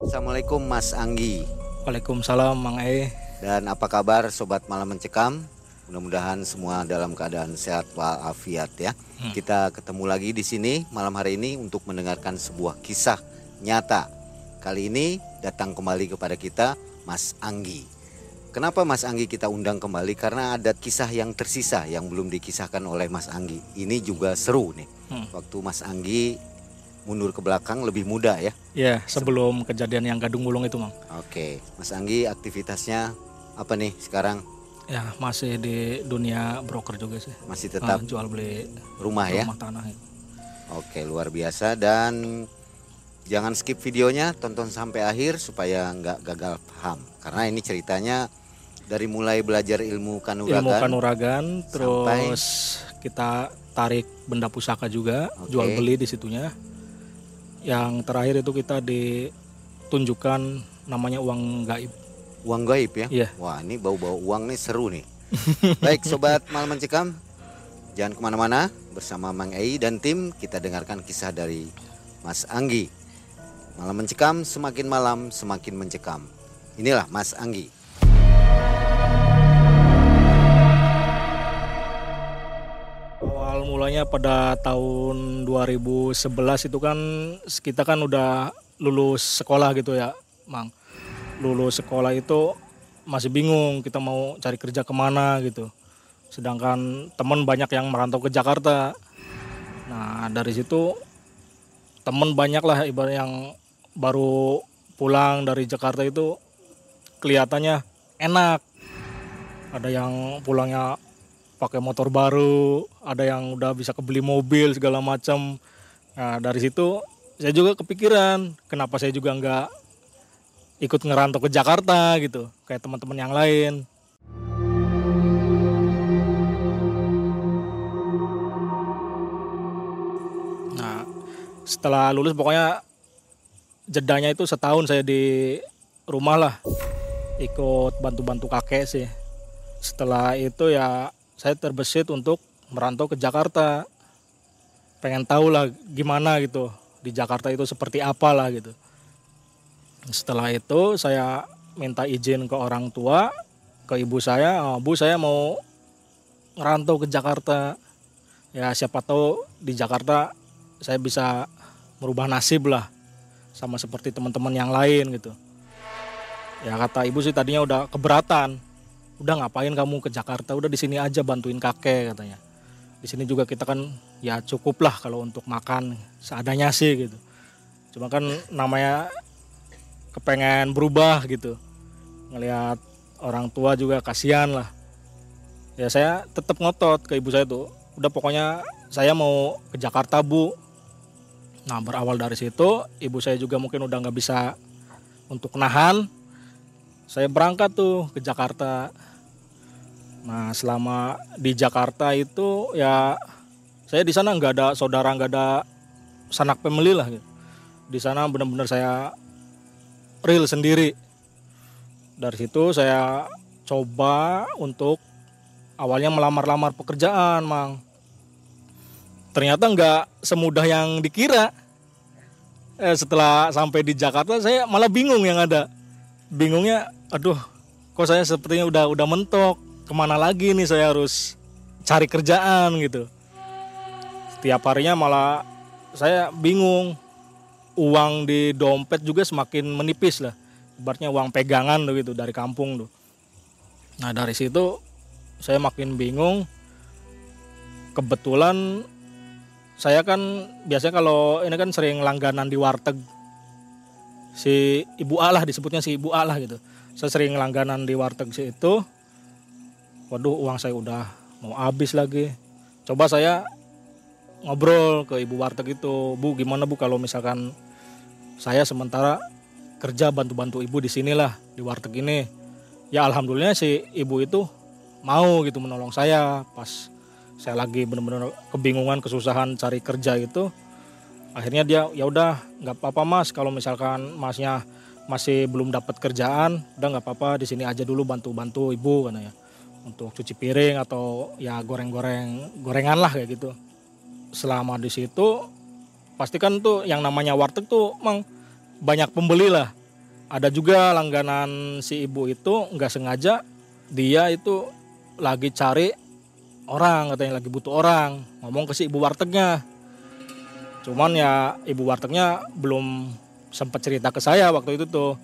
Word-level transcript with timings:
Assalamualaikum 0.00 0.64
Mas 0.64 0.96
Anggi 0.96 1.44
Waalaikumsalam 1.84 2.56
Mang 2.56 2.80
E. 2.80 3.12
dan 3.44 3.68
apa 3.68 3.84
kabar 3.84 4.32
Sobat 4.32 4.64
Malam 4.64 4.96
Mencekam? 4.96 5.44
Mudah-mudahan 5.84 6.40
semua 6.48 6.88
dalam 6.88 7.12
keadaan 7.12 7.52
sehat 7.52 7.84
walafiat 7.92 8.72
ya. 8.80 8.96
Hmm. 9.20 9.36
Kita 9.36 9.68
ketemu 9.68 10.08
lagi 10.08 10.32
di 10.32 10.40
sini 10.40 10.88
malam 10.88 11.12
hari 11.20 11.36
ini 11.36 11.60
untuk 11.60 11.84
mendengarkan 11.84 12.40
sebuah 12.40 12.80
kisah 12.80 13.20
nyata. 13.60 14.08
Kali 14.64 14.88
ini 14.88 15.20
datang 15.44 15.76
kembali 15.76 16.16
kepada 16.16 16.32
kita 16.32 16.80
Mas 17.04 17.36
Anggi. 17.44 17.84
Kenapa 18.56 18.88
Mas 18.88 19.04
Anggi 19.04 19.28
kita 19.28 19.52
undang 19.52 19.84
kembali? 19.84 20.16
Karena 20.16 20.56
ada 20.56 20.72
kisah 20.72 21.12
yang 21.12 21.36
tersisa 21.36 21.84
yang 21.84 22.08
belum 22.08 22.32
dikisahkan 22.32 22.80
oleh 22.88 23.12
Mas 23.12 23.28
Anggi. 23.28 23.60
Ini 23.76 24.00
juga 24.00 24.32
seru 24.32 24.72
nih. 24.72 24.88
Hmm. 25.12 25.28
Waktu 25.28 25.56
Mas 25.60 25.84
Anggi 25.84 26.40
mundur 27.04 27.32
ke 27.32 27.40
belakang 27.40 27.80
lebih 27.82 28.04
muda 28.04 28.36
ya. 28.38 28.52
Ya, 28.72 29.02
sebelum 29.04 29.64
kejadian 29.64 30.04
yang 30.06 30.18
Gadung 30.20 30.44
Gulung 30.44 30.62
itu, 30.62 30.76
Mang. 30.76 30.92
Oke, 31.16 31.58
Mas 31.74 31.90
Anggi 31.90 32.24
aktivitasnya 32.24 33.12
apa 33.56 33.72
nih 33.74 33.92
sekarang? 33.98 34.44
Ya, 34.86 35.14
masih 35.18 35.54
di 35.56 36.02
dunia 36.02 36.60
broker 36.66 36.98
juga 36.98 37.18
sih. 37.18 37.30
Masih 37.46 37.70
tetap 37.70 38.02
Ah, 38.02 38.04
jual 38.04 38.26
beli 38.26 38.66
rumah 38.98 39.30
ya? 39.30 39.46
rumah 39.46 39.54
tanah 39.54 39.84
itu. 39.86 40.02
Oke, 40.70 41.02
luar 41.02 41.30
biasa 41.30 41.74
dan 41.74 42.46
jangan 43.26 43.54
skip 43.54 43.78
videonya, 43.78 44.34
tonton 44.34 44.70
sampai 44.70 45.02
akhir 45.02 45.38
supaya 45.38 45.90
nggak 45.90 46.18
gagal 46.22 46.58
paham. 46.74 46.98
Karena 47.22 47.46
ini 47.46 47.58
ceritanya 47.58 48.26
dari 48.86 49.06
mulai 49.06 49.42
belajar 49.42 49.78
ilmu 49.78 50.18
Ilmu 50.18 50.26
kanuragan. 50.26 50.78
kanuragan, 50.82 51.44
terus 51.70 52.42
kita 52.98 53.50
tarik 53.70 54.06
benda 54.26 54.50
pusaka 54.50 54.90
juga, 54.90 55.30
Oke. 55.38 55.54
jual 55.54 55.68
beli 55.74 55.94
di 55.94 56.06
situnya. 56.06 56.50
Yang 57.60 58.08
terakhir 58.08 58.34
itu 58.40 58.50
kita 58.56 58.76
ditunjukkan 58.80 60.40
namanya 60.88 61.20
uang 61.20 61.68
gaib. 61.68 61.92
Uang 62.44 62.64
gaib 62.64 62.92
ya? 62.96 63.06
Iya. 63.12 63.28
Wah, 63.36 63.60
ini 63.60 63.76
bau-bau 63.76 64.16
uang 64.16 64.48
nih 64.48 64.56
seru 64.56 64.88
nih. 64.88 65.04
Baik, 65.84 66.02
sobat 66.08 66.42
malam 66.50 66.74
mencekam, 66.74 67.14
jangan 67.94 68.16
ke 68.16 68.20
mana-mana 68.24 68.72
bersama 68.96 69.30
Mang 69.30 69.54
Ei 69.54 69.78
dan 69.78 70.02
tim 70.02 70.34
kita 70.34 70.58
dengarkan 70.58 71.04
kisah 71.04 71.30
dari 71.30 71.68
Mas 72.24 72.48
Anggi. 72.48 72.90
Malam 73.78 74.02
mencekam, 74.02 74.42
semakin 74.42 74.86
malam 74.90 75.18
semakin 75.30 75.76
mencekam. 75.76 76.26
Inilah 76.80 77.06
Mas 77.12 77.36
Anggi. 77.36 77.70
Awal 83.60 83.76
mulanya 83.76 84.08
pada 84.08 84.56
tahun 84.56 85.44
2011 85.44 86.16
itu 86.72 86.80
kan 86.80 86.96
kita 87.60 87.84
kan 87.84 88.00
udah 88.00 88.56
lulus 88.80 89.20
sekolah 89.44 89.76
gitu 89.76 89.92
ya, 89.92 90.16
Mang. 90.48 90.72
Lulus 91.44 91.76
sekolah 91.76 92.16
itu 92.16 92.56
masih 93.04 93.28
bingung 93.28 93.84
kita 93.84 94.00
mau 94.00 94.40
cari 94.40 94.56
kerja 94.56 94.80
ke 94.80 94.96
mana 94.96 95.44
gitu. 95.44 95.68
Sedangkan 96.32 97.12
temen 97.12 97.44
banyak 97.44 97.68
yang 97.68 97.92
merantau 97.92 98.16
ke 98.24 98.32
Jakarta. 98.32 98.96
Nah 99.92 100.24
dari 100.32 100.56
situ 100.56 100.96
temen 102.00 102.32
banyak 102.32 102.64
lah 102.64 102.88
ibarat 102.88 103.12
yang 103.12 103.52
baru 103.92 104.64
pulang 104.96 105.44
dari 105.44 105.68
Jakarta 105.68 106.00
itu 106.00 106.40
kelihatannya 107.20 107.84
enak. 108.24 108.64
Ada 109.76 109.88
yang 109.92 110.40
pulangnya 110.48 110.96
pakai 111.60 111.76
motor 111.76 112.08
baru, 112.08 112.88
ada 113.04 113.20
yang 113.20 113.52
udah 113.52 113.76
bisa 113.76 113.92
kebeli 113.92 114.24
mobil 114.24 114.72
segala 114.72 115.04
macam. 115.04 115.60
Nah 116.16 116.40
dari 116.40 116.64
situ 116.64 117.04
saya 117.36 117.52
juga 117.52 117.76
kepikiran, 117.76 118.56
kenapa 118.64 118.96
saya 118.96 119.12
juga 119.12 119.36
nggak 119.36 119.68
ikut 120.80 121.00
ngerantau 121.04 121.44
ke 121.44 121.52
Jakarta 121.52 122.16
gitu, 122.16 122.48
kayak 122.64 122.80
teman-teman 122.80 123.20
yang 123.20 123.32
lain. 123.36 123.84
Nah 130.80 131.04
setelah 131.68 132.08
lulus 132.16 132.32
pokoknya 132.32 132.80
jedanya 133.84 134.32
itu 134.32 134.48
setahun 134.48 134.88
saya 134.88 135.04
di 135.04 135.60
rumah 136.08 136.40
lah, 136.40 136.54
ikut 137.36 138.00
bantu-bantu 138.00 138.48
kakek 138.48 138.88
sih. 138.88 139.06
Setelah 139.84 140.36
itu 140.40 140.72
ya 140.72 141.12
saya 141.40 141.56
terbesit 141.56 142.04
untuk 142.12 142.36
merantau 142.68 143.08
ke 143.08 143.16
Jakarta. 143.16 143.88
Pengen 145.00 145.24
tahu 145.24 145.48
lah 145.48 145.72
gimana 145.88 146.36
gitu 146.44 146.68
di 147.00 147.16
Jakarta 147.16 147.48
itu 147.48 147.64
seperti 147.64 148.04
apa 148.04 148.36
lah 148.36 148.52
gitu. 148.52 148.76
Setelah 150.12 150.52
itu 150.52 151.00
saya 151.00 151.48
minta 151.80 152.04
izin 152.04 152.44
ke 152.44 152.52
orang 152.52 152.92
tua, 152.92 153.32
ke 153.88 153.96
ibu 153.96 154.20
saya, 154.20 154.60
"Oh, 154.60 154.76
bu 154.84 154.92
saya 154.92 155.16
mau 155.16 155.56
ngerantau 156.60 157.00
ke 157.00 157.06
Jakarta. 157.08 157.80
Ya 158.52 158.68
siapa 158.76 159.00
tahu 159.00 159.40
di 159.56 159.72
Jakarta 159.72 160.36
saya 160.84 161.00
bisa 161.00 161.48
merubah 162.04 162.28
nasib 162.28 162.68
lah 162.68 162.92
sama 163.56 163.80
seperti 163.80 164.12
teman-teman 164.12 164.52
yang 164.52 164.68
lain 164.68 165.16
gitu. 165.16 165.32
Ya 166.60 166.76
kata 166.76 167.08
ibu 167.08 167.24
sih 167.24 167.32
tadinya 167.32 167.64
udah 167.64 167.80
keberatan, 167.88 168.60
udah 169.20 169.44
ngapain 169.44 169.70
kamu 169.76 170.00
ke 170.00 170.08
Jakarta? 170.08 170.56
Udah 170.56 170.72
di 170.72 170.80
sini 170.80 170.96
aja 170.96 171.20
bantuin 171.20 171.60
kakek 171.60 172.16
katanya. 172.16 172.40
Di 173.04 173.06
sini 173.08 173.28
juga 173.28 173.44
kita 173.44 173.68
kan 173.68 173.92
ya 174.24 174.40
cukup 174.40 174.80
lah 174.80 174.96
kalau 174.96 175.20
untuk 175.20 175.44
makan 175.44 175.96
seadanya 176.24 176.72
sih 176.72 177.06
gitu. 177.06 177.16
Cuma 177.92 178.08
kan 178.08 178.24
namanya 178.48 179.12
kepengen 180.16 180.72
berubah 180.72 181.20
gitu. 181.28 181.60
Ngelihat 182.32 182.80
orang 183.20 183.52
tua 183.52 183.76
juga 183.76 184.00
kasihan 184.00 184.48
lah. 184.48 184.68
Ya 185.76 185.92
saya 185.92 186.24
tetap 186.32 186.56
ngotot 186.56 187.04
ke 187.04 187.20
ibu 187.20 187.28
saya 187.28 187.44
tuh. 187.44 187.68
Udah 188.00 188.08
pokoknya 188.08 188.64
saya 188.88 189.12
mau 189.12 189.60
ke 189.68 189.76
Jakarta 189.76 190.24
bu. 190.24 190.56
Nah 191.68 191.76
berawal 191.84 192.16
dari 192.16 192.40
situ 192.40 192.88
ibu 193.04 193.20
saya 193.20 193.36
juga 193.36 193.60
mungkin 193.60 193.84
udah 193.84 194.00
nggak 194.00 194.16
bisa 194.16 194.56
untuk 195.28 195.52
nahan. 195.60 196.08
Saya 197.10 197.26
berangkat 197.26 197.74
tuh 197.74 198.08
ke 198.14 198.22
Jakarta 198.22 198.94
Nah 200.30 200.54
selama 200.54 201.18
di 201.34 201.58
Jakarta 201.58 202.14
itu 202.14 202.70
ya 202.78 203.18
saya 203.90 204.06
di 204.06 204.14
sana 204.14 204.30
nggak 204.30 204.52
ada 204.54 204.66
saudara 204.78 205.10
nggak 205.10 205.30
ada 205.34 205.66
sanak 206.30 206.62
family 206.62 206.94
lah 206.94 207.10
gitu. 207.10 207.26
Di 207.90 207.98
sana 207.98 208.30
benar-benar 208.30 208.70
saya 208.70 209.10
real 210.22 210.46
sendiri. 210.46 210.94
Dari 212.14 212.36
situ 212.38 212.70
saya 212.70 213.26
coba 213.66 214.46
untuk 214.54 215.02
awalnya 215.74 216.14
melamar-lamar 216.14 216.78
pekerjaan, 216.78 217.42
Mang. 217.42 217.82
Ternyata 219.34 219.66
nggak 219.66 220.02
semudah 220.22 220.62
yang 220.62 221.02
dikira. 221.02 221.50
Eh, 222.78 222.94
setelah 222.94 223.50
sampai 223.50 223.82
di 223.82 223.98
Jakarta 223.98 224.38
saya 224.38 224.62
malah 224.70 224.86
bingung 224.86 225.26
yang 225.26 225.42
ada. 225.42 225.66
Bingungnya, 226.30 226.86
aduh, 227.10 227.36
kok 227.98 228.06
saya 228.06 228.22
sepertinya 228.22 228.70
udah 228.70 228.84
udah 228.86 229.06
mentok 229.10 229.69
ke 229.90 229.94
mana 229.98 230.14
lagi 230.14 230.54
nih 230.54 230.70
saya 230.70 230.94
harus 230.94 231.34
cari 231.82 232.06
kerjaan 232.06 232.78
gitu. 232.78 233.10
Setiap 234.38 234.62
harinya 234.70 234.94
malah 234.94 235.42
saya 235.98 236.30
bingung. 236.30 236.94
Uang 237.74 238.22
di 238.28 238.54
dompet 238.54 239.02
juga 239.02 239.26
semakin 239.26 239.66
menipis 239.66 240.22
lah. 240.22 240.36
Ibaratnya 240.78 241.10
uang 241.10 241.34
pegangan 241.34 241.82
tuh 241.82 241.98
gitu 241.98 242.12
dari 242.14 242.30
kampung 242.30 242.86
tuh. 242.86 242.90
Nah 243.98 244.14
dari 244.14 244.30
situ 244.30 244.78
saya 245.42 245.58
makin 245.58 245.98
bingung. 245.98 246.46
Kebetulan 247.90 248.86
saya 249.74 250.06
kan 250.06 250.20
biasanya 250.70 251.02
kalau 251.02 251.42
ini 251.42 251.56
kan 251.58 251.74
sering 251.74 251.98
langganan 251.98 252.46
di 252.46 252.54
warteg 252.54 252.94
si 254.38 254.86
Ibu 255.02 255.18
A 255.18 255.34
disebutnya 255.42 255.82
si 255.82 255.98
Ibu 255.98 256.14
A 256.14 256.22
gitu. 256.38 256.62
Saya 256.94 257.10
sering 257.10 257.34
langganan 257.34 257.88
di 257.88 257.98
warteg 257.98 258.30
si 258.30 258.54
itu 258.54 258.86
waduh 260.10 260.34
uang 260.34 260.58
saya 260.58 260.74
udah 260.74 261.06
mau 261.40 261.54
habis 261.54 261.94
lagi. 261.94 262.34
Coba 262.82 263.06
saya 263.06 263.46
ngobrol 264.42 265.06
ke 265.06 265.22
ibu 265.22 265.38
warteg 265.38 265.78
itu. 265.78 266.18
Bu 266.18 266.34
gimana 266.34 266.66
bu 266.66 266.74
kalau 266.74 266.98
misalkan 266.98 267.54
saya 268.36 268.66
sementara 268.66 269.22
kerja 269.78 270.10
bantu-bantu 270.10 270.60
ibu 270.60 270.82
di 270.82 270.90
sinilah 270.90 271.38
di 271.54 271.62
warteg 271.62 272.02
ini? 272.02 272.26
Ya 272.90 273.06
alhamdulillah 273.06 273.54
si 273.54 273.86
ibu 273.94 274.18
itu 274.18 274.44
mau 275.06 275.46
gitu 275.46 275.62
menolong 275.62 275.94
saya. 275.94 276.42
Pas 276.58 276.90
saya 277.38 277.54
lagi 277.56 277.86
benar-benar 277.86 278.34
kebingungan 278.50 278.98
kesusahan 279.00 279.56
cari 279.56 279.80
kerja 279.80 280.18
itu 280.18 280.50
akhirnya 281.32 281.62
dia 281.62 281.82
ya 281.94 282.04
udah 282.10 282.42
nggak 282.66 282.82
apa-apa 282.82 283.06
mas. 283.06 283.30
Kalau 283.30 283.54
misalkan 283.54 284.18
masnya 284.18 284.66
masih 285.06 285.46
belum 285.46 285.70
dapat 285.70 286.02
kerjaan 286.02 286.62
udah 286.78 286.88
nggak 286.98 287.04
apa-apa 287.06 287.42
di 287.42 287.46
sini 287.46 287.66
aja 287.66 287.82
dulu 287.82 288.06
bantu-bantu 288.06 288.70
ibu 288.70 289.10
katanya 289.10 289.34
untuk 289.90 290.14
cuci 290.14 290.32
piring 290.38 290.78
atau 290.78 291.34
ya 291.42 291.58
goreng-goreng 291.60 292.62
gorengan 292.62 292.98
lah 293.02 293.10
kayak 293.10 293.34
gitu. 293.34 293.50
Selama 294.30 294.78
di 294.78 294.88
situ 294.88 295.50
pasti 296.14 296.38
kan 296.38 296.62
tuh 296.62 296.86
yang 296.86 297.02
namanya 297.02 297.34
warteg 297.34 297.66
tuh 297.66 297.98
emang 297.98 298.22
banyak 298.78 299.10
pembeli 299.10 299.50
lah. 299.50 299.74
Ada 300.30 300.46
juga 300.48 300.94
langganan 300.94 301.82
si 301.82 302.06
ibu 302.06 302.30
itu 302.30 302.70
nggak 302.70 302.92
sengaja 302.92 303.42
dia 303.90 304.30
itu 304.30 304.70
lagi 305.18 305.50
cari 305.50 305.90
orang 306.70 307.12
katanya 307.12 307.42
lagi 307.42 307.50
butuh 307.50 307.74
orang. 307.74 308.22
Ngomong 308.40 308.70
ke 308.70 308.72
si 308.78 308.86
ibu 308.86 309.02
wartegnya. 309.02 309.66
Cuman 310.86 311.12
ya 311.18 311.58
ibu 311.66 311.82
wartegnya 311.84 312.46
belum 312.54 313.10
sempat 313.50 313.82
cerita 313.82 314.14
ke 314.14 314.22
saya 314.22 314.54
waktu 314.54 314.78
itu 314.78 314.86
tuh. 314.86 315.18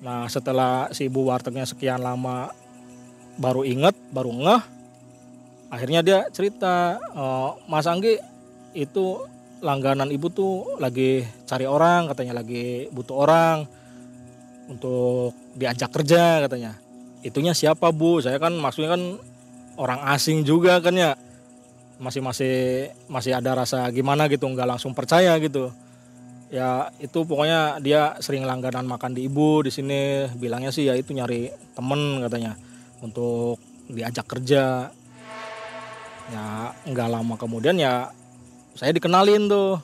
Nah 0.00 0.30
setelah 0.30 0.86
si 0.94 1.10
ibu 1.10 1.26
wartegnya 1.26 1.66
sekian 1.66 1.98
lama 1.98 2.54
baru 3.38 3.62
inget 3.62 3.94
baru 4.10 4.34
ngeh. 4.34 4.62
Akhirnya 5.70 6.00
dia 6.02 6.18
cerita 6.34 6.98
e, 6.98 7.24
Mas 7.70 7.86
Anggi 7.86 8.18
itu 8.74 9.24
langganan 9.62 10.10
ibu 10.10 10.28
tuh 10.28 10.78
lagi 10.82 11.24
cari 11.46 11.64
orang 11.66 12.10
katanya 12.10 12.42
lagi 12.42 12.90
butuh 12.90 13.16
orang 13.16 13.56
untuk 14.68 15.32
diajak 15.54 15.94
kerja 15.94 16.44
katanya. 16.44 16.76
Itunya 17.22 17.54
siapa 17.54 17.94
bu? 17.94 18.20
Saya 18.20 18.38
kan 18.42 18.54
maksudnya 18.58 18.98
kan 18.98 19.02
orang 19.78 20.02
asing 20.12 20.42
juga 20.42 20.82
kan 20.82 20.94
ya. 20.98 21.14
Masih 21.98 22.22
masih 22.22 22.54
masih 23.10 23.34
ada 23.34 23.58
rasa 23.58 23.90
gimana 23.90 24.30
gitu 24.30 24.46
nggak 24.46 24.78
langsung 24.78 24.94
percaya 24.94 25.34
gitu. 25.42 25.74
Ya 26.48 26.94
itu 27.02 27.26
pokoknya 27.26 27.82
dia 27.82 28.16
sering 28.22 28.46
langganan 28.46 28.86
makan 28.86 29.18
di 29.18 29.26
ibu 29.26 29.66
di 29.66 29.74
sini. 29.74 30.30
Bilangnya 30.38 30.70
sih 30.70 30.86
ya 30.86 30.94
itu 30.94 31.10
nyari 31.10 31.50
temen 31.74 32.22
katanya 32.22 32.54
untuk 33.00 33.60
diajak 33.88 34.26
kerja 34.28 34.92
ya 36.28 36.44
nggak 36.84 37.08
lama 37.08 37.34
kemudian 37.40 37.80
ya 37.80 38.12
saya 38.76 38.92
dikenalin 38.92 39.48
tuh 39.48 39.80